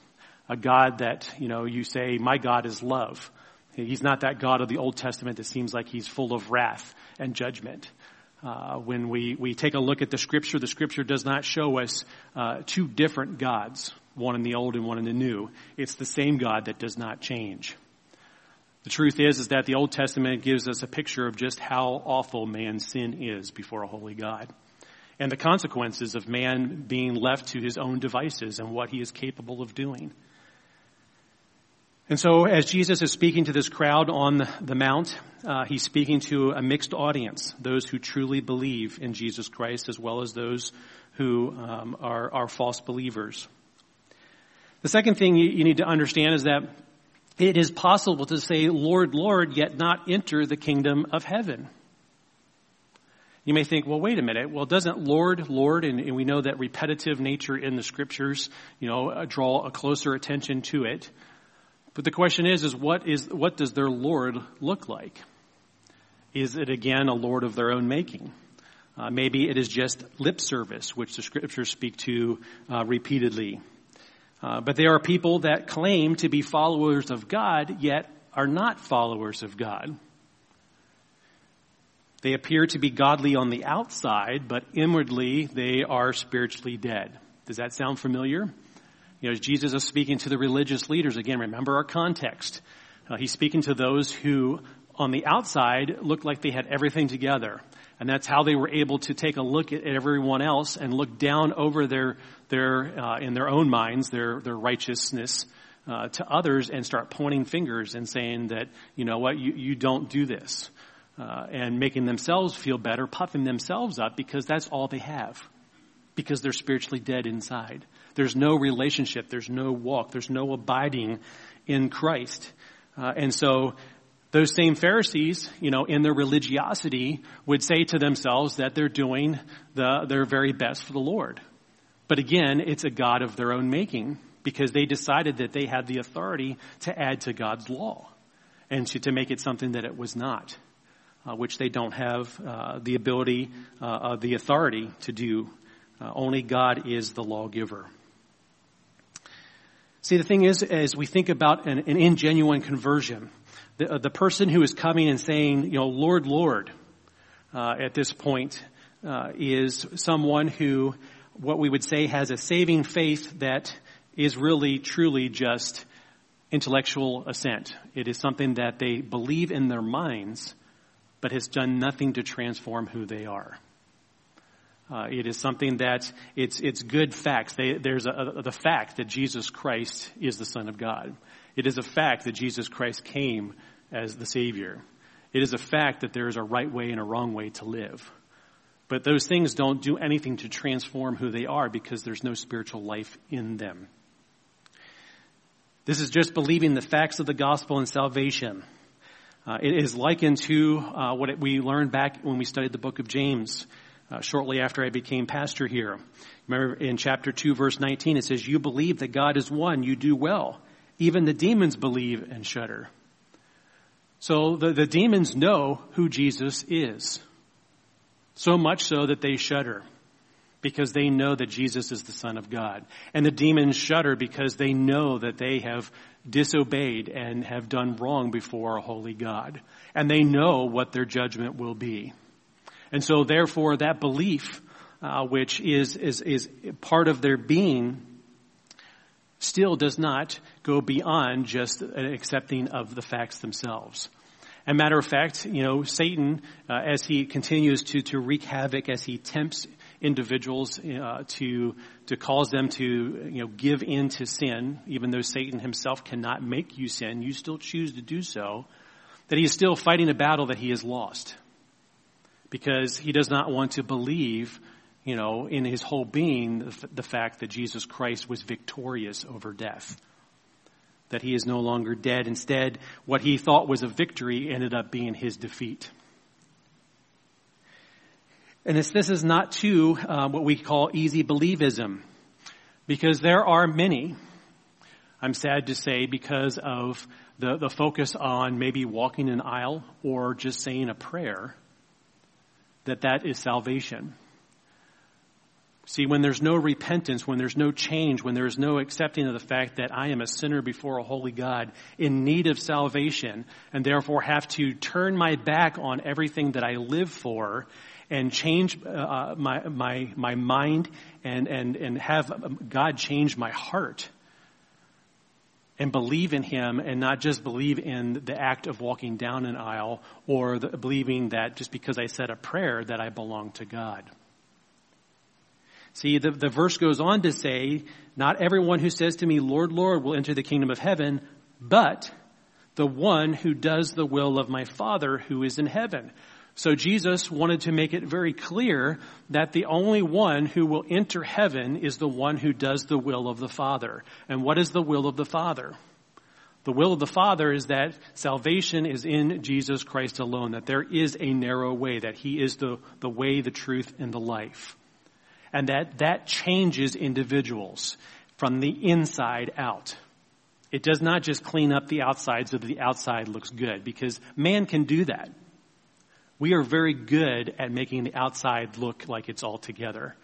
a 0.48 0.56
God 0.56 0.98
that, 0.98 1.32
you 1.38 1.48
know, 1.48 1.64
you 1.64 1.84
say, 1.84 2.18
my 2.18 2.38
God 2.38 2.66
is 2.66 2.82
love. 2.82 3.30
He's 3.74 4.02
not 4.02 4.20
that 4.20 4.40
God 4.40 4.60
of 4.60 4.68
the 4.68 4.78
Old 4.78 4.96
Testament 4.96 5.36
that 5.36 5.44
seems 5.44 5.72
like 5.72 5.88
he's 5.88 6.08
full 6.08 6.32
of 6.32 6.50
wrath 6.50 6.94
and 7.18 7.34
judgment. 7.34 7.90
Uh, 8.42 8.76
when 8.76 9.08
we, 9.08 9.36
we 9.38 9.54
take 9.54 9.74
a 9.74 9.80
look 9.80 10.00
at 10.02 10.10
the 10.10 10.18
scripture, 10.18 10.58
the 10.58 10.66
scripture 10.66 11.02
does 11.02 11.24
not 11.24 11.44
show 11.44 11.78
us 11.78 12.04
uh, 12.34 12.62
two 12.66 12.88
different 12.88 13.38
gods, 13.38 13.92
one 14.14 14.34
in 14.34 14.42
the 14.42 14.54
old 14.54 14.74
and 14.74 14.84
one 14.84 14.98
in 14.98 15.04
the 15.04 15.12
new. 15.12 15.50
It's 15.76 15.94
the 15.94 16.04
same 16.04 16.38
God 16.38 16.64
that 16.66 16.78
does 16.78 16.96
not 16.96 17.20
change. 17.20 17.76
The 18.84 18.90
truth 18.90 19.20
is, 19.20 19.38
is 19.38 19.48
that 19.48 19.66
the 19.66 19.74
Old 19.74 19.92
Testament 19.92 20.42
gives 20.42 20.68
us 20.68 20.82
a 20.82 20.86
picture 20.86 21.26
of 21.26 21.36
just 21.36 21.58
how 21.58 22.00
awful 22.04 22.46
man's 22.46 22.86
sin 22.86 23.22
is 23.22 23.50
before 23.50 23.82
a 23.82 23.88
holy 23.88 24.14
God. 24.14 24.48
And 25.18 25.32
the 25.32 25.36
consequences 25.36 26.14
of 26.14 26.28
man 26.28 26.84
being 26.86 27.14
left 27.14 27.48
to 27.48 27.60
his 27.60 27.76
own 27.76 27.98
devices 27.98 28.60
and 28.60 28.70
what 28.70 28.88
he 28.90 29.00
is 29.00 29.10
capable 29.10 29.62
of 29.62 29.74
doing. 29.74 30.12
And 32.10 32.18
so 32.18 32.46
as 32.46 32.64
Jesus 32.64 33.02
is 33.02 33.12
speaking 33.12 33.44
to 33.44 33.52
this 33.52 33.68
crowd 33.68 34.08
on 34.08 34.48
the 34.62 34.74
mount, 34.74 35.14
uh, 35.44 35.66
he's 35.66 35.82
speaking 35.82 36.20
to 36.20 36.52
a 36.52 36.62
mixed 36.62 36.94
audience, 36.94 37.54
those 37.60 37.84
who 37.84 37.98
truly 37.98 38.40
believe 38.40 38.98
in 39.02 39.12
Jesus 39.12 39.48
Christ 39.48 39.90
as 39.90 39.98
well 39.98 40.22
as 40.22 40.32
those 40.32 40.72
who 41.18 41.50
um, 41.50 41.98
are, 42.00 42.32
are, 42.32 42.48
false 42.48 42.80
believers. 42.80 43.46
The 44.80 44.88
second 44.88 45.16
thing 45.16 45.36
you, 45.36 45.64
need 45.64 45.78
to 45.78 45.84
understand 45.84 46.34
is 46.34 46.44
that 46.44 46.62
it 47.38 47.58
is 47.58 47.70
possible 47.70 48.24
to 48.26 48.38
say, 48.38 48.68
Lord, 48.68 49.14
Lord, 49.14 49.54
yet 49.54 49.76
not 49.76 50.08
enter 50.08 50.46
the 50.46 50.56
kingdom 50.56 51.06
of 51.12 51.24
heaven. 51.24 51.68
You 53.44 53.52
may 53.52 53.64
think, 53.64 53.86
well, 53.86 54.00
wait 54.00 54.18
a 54.18 54.22
minute. 54.22 54.50
Well, 54.50 54.64
doesn't 54.64 54.98
Lord, 54.98 55.50
Lord, 55.50 55.84
and, 55.84 56.00
and 56.00 56.16
we 56.16 56.24
know 56.24 56.40
that 56.40 56.58
repetitive 56.58 57.20
nature 57.20 57.56
in 57.56 57.76
the 57.76 57.82
scriptures, 57.82 58.48
you 58.80 58.88
know, 58.88 59.26
draw 59.26 59.66
a 59.66 59.70
closer 59.70 60.14
attention 60.14 60.62
to 60.62 60.84
it. 60.84 61.10
But 61.98 62.04
the 62.04 62.12
question 62.12 62.46
is, 62.46 62.62
is 62.62 62.76
what 62.76 63.08
is, 63.08 63.28
what 63.28 63.56
does 63.56 63.72
their 63.72 63.90
Lord 63.90 64.36
look 64.60 64.88
like? 64.88 65.20
Is 66.32 66.56
it 66.56 66.70
again 66.70 67.08
a 67.08 67.12
Lord 67.12 67.42
of 67.42 67.56
their 67.56 67.72
own 67.72 67.88
making? 67.88 68.32
Uh, 68.96 69.10
maybe 69.10 69.50
it 69.50 69.58
is 69.58 69.66
just 69.66 70.04
lip 70.20 70.40
service, 70.40 70.96
which 70.96 71.16
the 71.16 71.22
scriptures 71.22 71.70
speak 71.70 71.96
to 71.96 72.38
uh, 72.70 72.84
repeatedly. 72.84 73.60
Uh, 74.40 74.60
but 74.60 74.76
there 74.76 74.94
are 74.94 75.00
people 75.00 75.40
that 75.40 75.66
claim 75.66 76.14
to 76.14 76.28
be 76.28 76.40
followers 76.40 77.10
of 77.10 77.26
God, 77.26 77.82
yet 77.82 78.08
are 78.32 78.46
not 78.46 78.78
followers 78.78 79.42
of 79.42 79.56
God. 79.56 79.98
They 82.22 82.34
appear 82.34 82.68
to 82.68 82.78
be 82.78 82.90
godly 82.90 83.34
on 83.34 83.50
the 83.50 83.64
outside, 83.64 84.46
but 84.46 84.62
inwardly 84.72 85.46
they 85.46 85.82
are 85.82 86.12
spiritually 86.12 86.76
dead. 86.76 87.18
Does 87.46 87.56
that 87.56 87.72
sound 87.72 87.98
familiar? 87.98 88.54
You 89.20 89.30
know, 89.30 89.34
Jesus 89.34 89.74
is 89.74 89.84
speaking 89.84 90.18
to 90.18 90.28
the 90.28 90.38
religious 90.38 90.88
leaders. 90.88 91.16
Again, 91.16 91.40
remember 91.40 91.76
our 91.76 91.84
context. 91.84 92.60
Uh, 93.08 93.16
he's 93.16 93.32
speaking 93.32 93.62
to 93.62 93.74
those 93.74 94.12
who, 94.12 94.60
on 94.94 95.10
the 95.10 95.26
outside, 95.26 95.98
looked 96.02 96.24
like 96.24 96.40
they 96.40 96.50
had 96.50 96.66
everything 96.66 97.08
together. 97.08 97.60
And 97.98 98.08
that's 98.08 98.28
how 98.28 98.44
they 98.44 98.54
were 98.54 98.68
able 98.68 99.00
to 99.00 99.14
take 99.14 99.36
a 99.36 99.42
look 99.42 99.72
at 99.72 99.82
everyone 99.82 100.40
else 100.40 100.76
and 100.76 100.94
look 100.94 101.18
down 101.18 101.52
over 101.52 101.88
their, 101.88 102.16
their, 102.48 102.96
uh, 102.96 103.18
in 103.18 103.34
their 103.34 103.48
own 103.48 103.68
minds, 103.68 104.10
their, 104.10 104.40
their 104.40 104.56
righteousness, 104.56 105.46
uh, 105.88 106.08
to 106.08 106.24
others 106.28 106.70
and 106.70 106.86
start 106.86 107.10
pointing 107.10 107.44
fingers 107.44 107.96
and 107.96 108.08
saying 108.08 108.48
that, 108.48 108.68
you 108.94 109.04
know 109.04 109.18
what, 109.18 109.36
you, 109.36 109.52
you 109.54 109.74
don't 109.74 110.08
do 110.08 110.26
this. 110.26 110.70
Uh, 111.18 111.46
and 111.50 111.80
making 111.80 112.04
themselves 112.04 112.54
feel 112.54 112.78
better, 112.78 113.08
puffing 113.08 113.42
themselves 113.42 113.98
up 113.98 114.16
because 114.16 114.46
that's 114.46 114.68
all 114.68 114.86
they 114.86 114.98
have. 114.98 115.42
Because 116.14 116.40
they're 116.40 116.52
spiritually 116.52 117.00
dead 117.00 117.26
inside. 117.26 117.84
There's 118.18 118.34
no 118.34 118.56
relationship. 118.56 119.28
There's 119.28 119.48
no 119.48 119.70
walk. 119.70 120.10
There's 120.10 120.28
no 120.28 120.52
abiding 120.52 121.20
in 121.68 121.88
Christ. 121.88 122.52
Uh, 122.96 123.12
and 123.16 123.32
so 123.32 123.74
those 124.32 124.52
same 124.52 124.74
Pharisees, 124.74 125.48
you 125.60 125.70
know, 125.70 125.84
in 125.84 126.02
their 126.02 126.12
religiosity 126.12 127.22
would 127.46 127.62
say 127.62 127.84
to 127.84 127.98
themselves 128.00 128.56
that 128.56 128.74
they're 128.74 128.88
doing 128.88 129.38
the, 129.76 130.04
their 130.08 130.24
very 130.24 130.52
best 130.52 130.82
for 130.82 130.92
the 130.92 130.98
Lord. 130.98 131.40
But 132.08 132.18
again, 132.18 132.60
it's 132.60 132.82
a 132.82 132.90
God 132.90 133.22
of 133.22 133.36
their 133.36 133.52
own 133.52 133.70
making 133.70 134.18
because 134.42 134.72
they 134.72 134.84
decided 134.84 135.36
that 135.36 135.52
they 135.52 135.66
had 135.66 135.86
the 135.86 136.00
authority 136.00 136.56
to 136.80 136.98
add 136.98 137.20
to 137.20 137.32
God's 137.32 137.70
law 137.70 138.08
and 138.68 138.84
to, 138.88 138.98
to 138.98 139.12
make 139.12 139.30
it 139.30 139.38
something 139.38 139.72
that 139.72 139.84
it 139.84 139.96
was 139.96 140.16
not, 140.16 140.58
uh, 141.24 141.36
which 141.36 141.56
they 141.56 141.68
don't 141.68 141.94
have 141.94 142.40
uh, 142.44 142.80
the 142.82 142.96
ability, 142.96 143.52
uh, 143.80 144.16
the 144.16 144.34
authority 144.34 144.90
to 145.02 145.12
do. 145.12 145.48
Uh, 146.00 146.10
only 146.16 146.42
God 146.42 146.88
is 146.88 147.12
the 147.12 147.22
lawgiver. 147.22 147.86
See, 150.02 150.16
the 150.16 150.24
thing 150.24 150.44
is, 150.44 150.62
as 150.62 150.94
we 150.94 151.06
think 151.06 151.28
about 151.28 151.66
an, 151.66 151.78
an 151.78 151.96
ingenuine 151.96 152.62
conversion, 152.62 153.30
the, 153.78 153.94
uh, 153.94 153.98
the, 153.98 154.10
person 154.10 154.48
who 154.48 154.62
is 154.62 154.72
coming 154.72 155.08
and 155.08 155.20
saying, 155.20 155.64
you 155.64 155.78
know, 155.78 155.86
Lord, 155.86 156.26
Lord, 156.26 156.70
uh, 157.52 157.74
at 157.80 157.94
this 157.94 158.12
point, 158.12 158.62
uh, 159.06 159.30
is 159.36 159.86
someone 159.96 160.48
who, 160.48 160.94
what 161.34 161.58
we 161.58 161.68
would 161.68 161.84
say, 161.84 162.06
has 162.06 162.30
a 162.30 162.36
saving 162.36 162.84
faith 162.84 163.40
that 163.40 163.74
is 164.16 164.36
really, 164.36 164.78
truly 164.78 165.28
just 165.28 165.84
intellectual 166.50 167.24
assent. 167.28 167.74
It 167.94 168.08
is 168.08 168.18
something 168.18 168.54
that 168.54 168.78
they 168.78 169.00
believe 169.00 169.50
in 169.50 169.68
their 169.68 169.82
minds, 169.82 170.54
but 171.20 171.32
has 171.32 171.48
done 171.48 171.78
nothing 171.78 172.14
to 172.14 172.22
transform 172.22 172.86
who 172.86 173.04
they 173.04 173.26
are. 173.26 173.58
Uh, 174.90 175.06
it 175.10 175.26
is 175.26 175.36
something 175.36 175.78
that 175.78 176.10
it's 176.34 176.60
it's 176.60 176.82
good 176.82 177.14
facts. 177.14 177.54
They, 177.54 177.74
there's 177.74 178.06
a, 178.06 178.10
a, 178.10 178.42
the 178.42 178.52
fact 178.52 178.96
that 178.96 179.06
Jesus 179.06 179.50
Christ 179.50 180.10
is 180.18 180.38
the 180.38 180.46
Son 180.46 180.68
of 180.68 180.78
God. 180.78 181.14
It 181.56 181.66
is 181.66 181.76
a 181.76 181.82
fact 181.82 182.24
that 182.24 182.32
Jesus 182.32 182.68
Christ 182.68 183.04
came 183.04 183.54
as 183.92 184.16
the 184.16 184.24
Savior. 184.24 184.82
It 185.32 185.42
is 185.42 185.52
a 185.52 185.58
fact 185.58 186.00
that 186.00 186.14
there 186.14 186.28
is 186.28 186.36
a 186.36 186.42
right 186.42 186.72
way 186.72 186.90
and 186.90 186.98
a 186.98 187.04
wrong 187.04 187.34
way 187.34 187.50
to 187.50 187.66
live. 187.66 188.10
But 188.88 189.04
those 189.04 189.26
things 189.26 189.54
don't 189.54 189.82
do 189.82 189.98
anything 189.98 190.38
to 190.38 190.48
transform 190.48 191.16
who 191.16 191.30
they 191.30 191.44
are 191.44 191.68
because 191.68 192.02
there's 192.02 192.24
no 192.24 192.32
spiritual 192.32 192.82
life 192.82 193.18
in 193.28 193.58
them. 193.58 193.88
This 195.84 196.00
is 196.00 196.08
just 196.08 196.32
believing 196.32 196.72
the 196.72 196.80
facts 196.80 197.20
of 197.20 197.26
the 197.26 197.34
gospel 197.34 197.78
and 197.78 197.88
salvation. 197.88 198.64
Uh, 199.46 199.58
it 199.62 199.82
is 199.82 199.94
likened 199.94 200.38
to 200.38 200.78
uh, 200.78 201.14
what 201.14 201.38
we 201.38 201.60
learned 201.60 201.92
back 201.92 202.20
when 202.22 202.38
we 202.38 202.44
studied 202.44 202.72
the 202.72 202.78
book 202.78 202.98
of 202.98 203.08
James 203.08 203.66
uh, 204.10 204.20
shortly 204.20 204.60
after 204.60 204.84
I 204.84 204.90
became 204.90 205.26
pastor 205.26 205.66
here. 205.66 205.98
Remember 206.46 206.74
in 206.74 206.96
chapter 206.96 207.32
2 207.32 207.54
verse 207.54 207.78
19 207.78 208.16
it 208.16 208.24
says, 208.24 208.46
you 208.46 208.58
believe 208.58 209.00
that 209.00 209.12
God 209.12 209.36
is 209.36 209.50
one, 209.50 209.82
you 209.82 209.96
do 209.96 210.16
well. 210.16 210.60
Even 210.98 211.24
the 211.24 211.34
demons 211.34 211.76
believe 211.76 212.28
and 212.30 212.46
shudder. 212.46 212.88
So 214.18 214.56
the, 214.56 214.72
the 214.72 214.86
demons 214.86 215.36
know 215.36 215.80
who 215.92 216.08
Jesus 216.08 216.64
is. 216.68 217.20
So 218.34 218.56
much 218.56 218.84
so 218.84 219.06
that 219.06 219.20
they 219.20 219.36
shudder 219.36 219.82
because 220.60 220.92
they 220.92 221.08
know 221.08 221.34
that 221.34 221.48
Jesus 221.48 221.92
is 221.92 222.02
the 222.02 222.12
Son 222.12 222.36
of 222.36 222.50
God. 222.50 222.84
And 223.14 223.24
the 223.24 223.30
demons 223.30 223.76
shudder 223.76 224.16
because 224.16 224.56
they 224.56 224.72
know 224.72 225.18
that 225.18 225.38
they 225.38 225.60
have 225.60 225.90
disobeyed 226.28 227.08
and 227.08 227.44
have 227.44 227.68
done 227.68 227.96
wrong 227.96 228.30
before 228.30 228.76
a 228.76 228.82
holy 228.82 229.14
God. 229.14 229.60
And 229.94 230.10
they 230.10 230.22
know 230.22 230.64
what 230.64 230.92
their 230.92 231.04
judgment 231.04 231.56
will 231.56 231.74
be. 231.74 232.12
And 232.92 233.02
so 233.02 233.24
therefore 233.24 233.76
that 233.78 234.00
belief, 234.00 234.62
uh, 235.02 235.24
which 235.24 235.60
is, 235.60 235.96
is, 235.96 236.20
is 236.20 236.48
part 236.80 237.08
of 237.08 237.20
their 237.20 237.36
being, 237.36 238.02
still 239.38 239.76
does 239.76 239.98
not 239.98 240.38
go 240.62 240.80
beyond 240.80 241.46
just 241.46 241.82
accepting 241.82 242.68
of 242.68 242.94
the 242.94 243.02
facts 243.02 243.38
themselves. 243.38 244.08
And 244.66 244.76
matter 244.76 244.98
of 244.98 245.06
fact, 245.06 245.46
you 245.46 245.62
know, 245.62 245.82
Satan, 245.82 246.42
uh, 246.68 246.74
as 246.74 247.02
he 247.02 247.24
continues 247.24 247.84
to, 247.84 248.02
to 248.02 248.18
wreak 248.18 248.42
havoc, 248.42 248.90
as 248.90 249.02
he 249.02 249.16
tempts 249.16 249.66
individuals 250.00 250.78
uh, 250.78 251.24
to 251.26 251.74
to 252.06 252.16
cause 252.16 252.50
them 252.50 252.68
to 252.68 252.84
you 252.84 253.40
know 253.40 253.46
give 253.48 253.82
in 253.82 254.08
to 254.10 254.26
sin, 254.26 254.78
even 254.86 255.10
though 255.10 255.22
Satan 255.22 255.58
himself 255.58 256.04
cannot 256.04 256.42
make 256.42 256.78
you 256.78 256.88
sin, 256.88 257.22
you 257.22 257.32
still 257.32 257.58
choose 257.58 257.94
to 257.94 258.02
do 258.02 258.22
so. 258.22 258.66
That 259.28 259.38
he 259.38 259.44
is 259.44 259.52
still 259.52 259.76
fighting 259.76 260.08
a 260.08 260.14
battle 260.14 260.46
that 260.46 260.58
he 260.58 260.70
has 260.70 260.82
lost, 260.82 261.34
because 262.50 262.96
he 262.96 263.12
does 263.12 263.30
not 263.30 263.50
want 263.50 263.72
to 263.72 263.82
believe, 263.82 264.58
you 265.04 265.16
know, 265.16 265.46
in 265.46 265.64
his 265.64 265.82
whole 265.82 266.04
being 266.04 266.72
the, 266.92 267.02
fact 267.02 267.40
that 267.40 267.48
Jesus 267.48 267.84
Christ 267.84 268.28
was 268.28 268.42
victorious 268.42 269.24
over 269.28 269.52
death 269.52 270.00
that 271.10 271.22
he 271.22 271.34
is 271.34 271.46
no 271.46 271.60
longer 271.60 271.94
dead. 271.94 272.26
Instead, 272.26 272.78
what 273.06 273.20
he 273.20 273.38
thought 273.38 273.68
was 273.68 273.82
a 273.82 273.88
victory 273.88 274.52
ended 274.52 274.74
up 274.74 274.90
being 274.90 275.14
his 275.14 275.36
defeat. 275.36 275.90
And 278.64 278.76
this, 278.76 278.90
this 278.90 279.08
is 279.08 279.24
not 279.24 279.52
too 279.52 279.96
uh, 280.06 280.28
what 280.28 280.44
we 280.44 280.56
call 280.56 280.90
easy 280.92 281.24
believism, 281.24 282.00
because 282.86 283.20
there 283.20 283.46
are 283.46 283.66
many, 283.66 284.16
I'm 285.22 285.32
sad 285.32 285.68
to 285.68 285.74
say, 285.74 286.06
because 286.06 286.58
of 286.58 287.06
the, 287.38 287.56
the 287.56 287.70
focus 287.70 288.14
on 288.14 288.58
maybe 288.58 288.84
walking 288.84 289.30
an 289.30 289.40
aisle 289.40 289.84
or 290.02 290.34
just 290.34 290.60
saying 290.60 290.90
a 290.90 290.94
prayer, 290.94 291.54
that 292.88 293.02
that 293.02 293.26
is 293.26 293.38
salvation. 293.38 294.14
See, 295.86 296.04
when 296.04 296.20
there's 296.20 296.42
no 296.42 296.54
repentance, 296.54 297.26
when 297.26 297.38
there's 297.38 297.56
no 297.56 297.72
change, 297.72 298.22
when 298.22 298.34
there's 298.34 298.58
no 298.58 298.78
accepting 298.78 299.26
of 299.26 299.32
the 299.32 299.46
fact 299.46 299.76
that 299.76 299.90
I 299.90 300.08
am 300.08 300.20
a 300.20 300.26
sinner 300.26 300.60
before 300.60 300.98
a 300.98 301.02
holy 301.02 301.32
God 301.32 301.72
in 301.96 302.24
need 302.24 302.46
of 302.46 302.58
salvation 302.58 303.46
and 303.72 303.82
therefore 303.82 304.20
have 304.20 304.46
to 304.48 304.74
turn 304.74 305.16
my 305.16 305.36
back 305.36 305.78
on 305.78 306.02
everything 306.04 306.52
that 306.52 306.62
I 306.62 306.74
live 306.76 307.08
for 307.08 307.68
and 308.10 308.30
change 308.30 308.78
uh, 308.84 309.34
my, 309.38 309.66
my, 309.66 310.12
my 310.14 310.34
mind 310.34 310.90
and, 311.24 311.48
and, 311.48 311.74
and 311.76 311.98
have 311.98 312.68
God 312.68 312.98
change 312.98 313.38
my 313.38 313.50
heart 313.50 314.10
and 315.78 315.92
believe 315.92 316.34
in 316.34 316.42
Him 316.42 316.80
and 316.80 316.98
not 317.00 317.20
just 317.20 317.44
believe 317.44 317.78
in 317.78 318.22
the 318.24 318.38
act 318.38 318.66
of 318.66 318.80
walking 318.80 319.16
down 319.16 319.46
an 319.46 319.56
aisle 319.56 320.02
or 320.26 320.58
the, 320.58 320.68
believing 320.76 321.30
that 321.30 321.56
just 321.56 321.70
because 321.70 321.98
I 321.98 322.06
said 322.06 322.30
a 322.30 322.36
prayer 322.36 322.84
that 322.84 323.00
I 323.00 323.10
belong 323.10 323.52
to 323.52 323.64
God. 323.64 324.04
See, 325.94 326.18
the, 326.18 326.30
the 326.30 326.48
verse 326.48 326.76
goes 326.76 327.00
on 327.00 327.22
to 327.22 327.32
say, 327.32 327.84
not 328.16 328.40
everyone 328.40 328.78
who 328.78 328.90
says 328.90 329.16
to 329.16 329.26
me, 329.26 329.40
Lord, 329.40 329.72
Lord, 329.72 330.02
will 330.02 330.14
enter 330.14 330.34
the 330.34 330.42
kingdom 330.42 330.70
of 330.70 330.78
heaven, 330.78 331.20
but 331.60 332.10
the 332.74 332.86
one 332.86 333.32
who 333.32 333.54
does 333.54 333.92
the 333.92 334.06
will 334.06 334.38
of 334.38 334.48
my 334.48 334.64
Father 334.64 335.18
who 335.18 335.42
is 335.42 335.58
in 335.58 335.66
heaven. 335.66 336.12
So 336.58 336.74
Jesus 336.74 337.30
wanted 337.30 337.62
to 337.62 337.72
make 337.72 337.94
it 337.94 338.02
very 338.02 338.32
clear 338.32 338.98
that 339.30 339.52
the 339.52 339.66
only 339.66 340.02
one 340.02 340.44
who 340.44 340.66
will 340.66 340.84
enter 340.90 341.22
heaven 341.22 341.76
is 341.76 341.98
the 341.98 342.08
one 342.08 342.36
who 342.36 342.52
does 342.52 342.86
the 342.86 342.98
will 342.98 343.28
of 343.28 343.38
the 343.38 343.48
Father. 343.48 344.02
And 344.28 344.42
what 344.42 344.58
is 344.58 344.70
the 344.70 344.82
will 344.82 345.06
of 345.06 345.16
the 345.16 345.24
Father? 345.24 345.74
The 346.64 346.72
will 346.72 346.92
of 346.92 346.98
the 346.98 347.06
Father 347.06 347.52
is 347.52 347.66
that 347.66 347.94
salvation 348.14 348.86
is 348.86 349.04
in 349.04 349.42
Jesus 349.44 349.84
Christ 349.84 350.18
alone, 350.18 350.50
that 350.50 350.66
there 350.66 350.82
is 350.82 351.16
a 351.20 351.32
narrow 351.32 351.72
way, 351.72 352.00
that 352.00 352.16
He 352.16 352.42
is 352.42 352.56
the, 352.56 352.78
the 352.98 353.08
way, 353.08 353.40
the 353.40 353.52
truth, 353.52 353.94
and 354.00 354.12
the 354.12 354.20
life 354.20 354.76
and 355.52 355.68
that 355.68 355.98
that 355.98 356.26
changes 356.26 356.94
individuals 356.94 357.96
from 358.36 358.60
the 358.60 358.70
inside 358.70 359.52
out. 359.56 359.96
It 360.70 360.82
does 360.82 361.00
not 361.00 361.22
just 361.22 361.42
clean 361.42 361.72
up 361.72 361.88
the 361.88 362.02
outside 362.02 362.48
so 362.48 362.58
that 362.58 362.66
the 362.66 362.80
outside 362.80 363.28
looks 363.28 363.50
good 363.50 363.84
because 363.84 364.20
man 364.36 364.66
can 364.66 364.84
do 364.84 365.06
that. 365.06 365.30
We 366.38 366.54
are 366.54 366.62
very 366.62 366.94
good 366.94 367.54
at 367.58 367.72
making 367.72 368.04
the 368.04 368.14
outside 368.14 368.78
look 368.78 369.08
like 369.08 369.28
it's 369.28 369.42
all 369.42 369.58
together. 369.58 370.14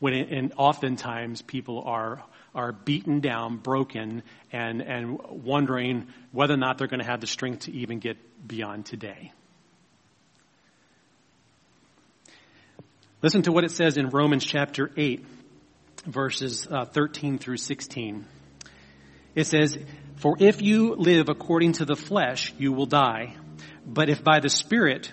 When 0.00 0.12
it, 0.12 0.30
and 0.30 0.52
oftentimes 0.56 1.42
people 1.42 1.82
are 1.86 2.22
are 2.54 2.72
beaten 2.72 3.20
down, 3.20 3.56
broken, 3.56 4.22
and 4.52 4.82
and 4.82 5.18
wondering 5.22 6.08
whether 6.32 6.54
or 6.54 6.58
not 6.58 6.76
they're 6.76 6.88
going 6.88 7.00
to 7.00 7.06
have 7.06 7.20
the 7.20 7.26
strength 7.26 7.60
to 7.60 7.72
even 7.72 8.00
get 8.00 8.16
beyond 8.46 8.84
today. 8.84 9.32
Listen 13.22 13.42
to 13.42 13.52
what 13.52 13.64
it 13.64 13.70
says 13.70 13.96
in 13.96 14.08
Romans 14.08 14.44
chapter 14.44 14.90
8, 14.96 15.24
verses 16.06 16.66
uh, 16.68 16.84
13 16.84 17.38
through 17.38 17.56
16. 17.56 18.26
It 19.36 19.44
says, 19.44 19.78
For 20.16 20.34
if 20.40 20.60
you 20.60 20.96
live 20.96 21.28
according 21.28 21.74
to 21.74 21.84
the 21.84 21.94
flesh, 21.94 22.52
you 22.58 22.72
will 22.72 22.86
die. 22.86 23.36
But 23.86 24.08
if 24.08 24.24
by 24.24 24.40
the 24.40 24.48
Spirit 24.48 25.12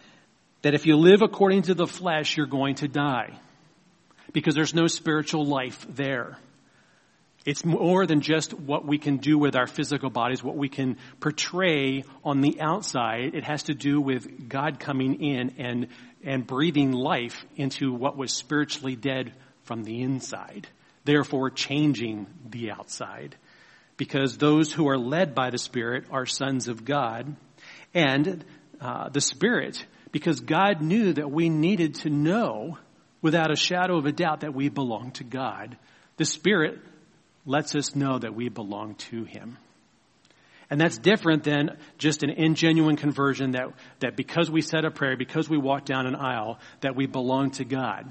That 0.61 0.73
if 0.73 0.85
you 0.85 0.95
live 0.95 1.21
according 1.21 1.63
to 1.63 1.73
the 1.73 1.87
flesh, 1.87 2.37
you're 2.37 2.45
going 2.45 2.75
to 2.75 2.87
die. 2.87 3.39
Because 4.33 4.55
there's 4.55 4.73
no 4.73 4.87
spiritual 4.87 5.45
life 5.45 5.85
there. 5.89 6.37
It's 7.43 7.65
more 7.65 8.05
than 8.05 8.21
just 8.21 8.53
what 8.53 8.85
we 8.85 8.99
can 8.99 9.17
do 9.17 9.37
with 9.37 9.55
our 9.55 9.65
physical 9.65 10.11
bodies, 10.11 10.43
what 10.43 10.55
we 10.55 10.69
can 10.69 10.97
portray 11.19 12.03
on 12.23 12.41
the 12.41 12.61
outside. 12.61 13.33
It 13.33 13.43
has 13.43 13.63
to 13.63 13.73
do 13.73 13.99
with 13.99 14.47
God 14.47 14.79
coming 14.79 15.23
in 15.23 15.55
and, 15.57 15.87
and 16.23 16.45
breathing 16.45 16.91
life 16.91 17.43
into 17.55 17.93
what 17.93 18.15
was 18.15 18.31
spiritually 18.31 18.95
dead 18.95 19.33
from 19.63 19.83
the 19.83 20.01
inside. 20.01 20.67
Therefore 21.03 21.49
changing 21.49 22.27
the 22.47 22.69
outside. 22.69 23.35
Because 23.97 24.37
those 24.37 24.71
who 24.71 24.87
are 24.87 24.97
led 24.97 25.33
by 25.33 25.49
the 25.49 25.57
Spirit 25.57 26.05
are 26.11 26.27
sons 26.27 26.67
of 26.67 26.85
God. 26.85 27.35
And 27.95 28.45
uh, 28.79 29.09
the 29.09 29.21
Spirit, 29.21 29.83
because 30.11 30.39
God 30.39 30.81
knew 30.81 31.13
that 31.13 31.31
we 31.31 31.49
needed 31.49 31.95
to 31.95 32.09
know 32.09 32.77
without 33.21 33.51
a 33.51 33.55
shadow 33.55 33.97
of 33.97 34.05
a 34.05 34.11
doubt 34.11 34.41
that 34.41 34.53
we 34.53 34.69
belong 34.69 35.11
to 35.11 35.23
God. 35.23 35.77
The 36.17 36.25
Spirit 36.25 36.79
lets 37.45 37.75
us 37.75 37.95
know 37.95 38.19
that 38.19 38.35
we 38.35 38.49
belong 38.49 38.95
to 38.95 39.23
Him. 39.23 39.57
And 40.69 40.79
that's 40.79 40.97
different 40.97 41.43
than 41.43 41.77
just 41.97 42.23
an 42.23 42.29
ingenuine 42.29 42.97
conversion 42.97 43.51
that, 43.51 43.73
that 43.99 44.15
because 44.15 44.49
we 44.49 44.61
said 44.61 44.85
a 44.85 44.91
prayer, 44.91 45.17
because 45.17 45.49
we 45.49 45.57
walked 45.57 45.85
down 45.85 46.07
an 46.07 46.15
aisle, 46.15 46.59
that 46.79 46.95
we 46.95 47.07
belong 47.07 47.51
to 47.51 47.65
God. 47.65 48.09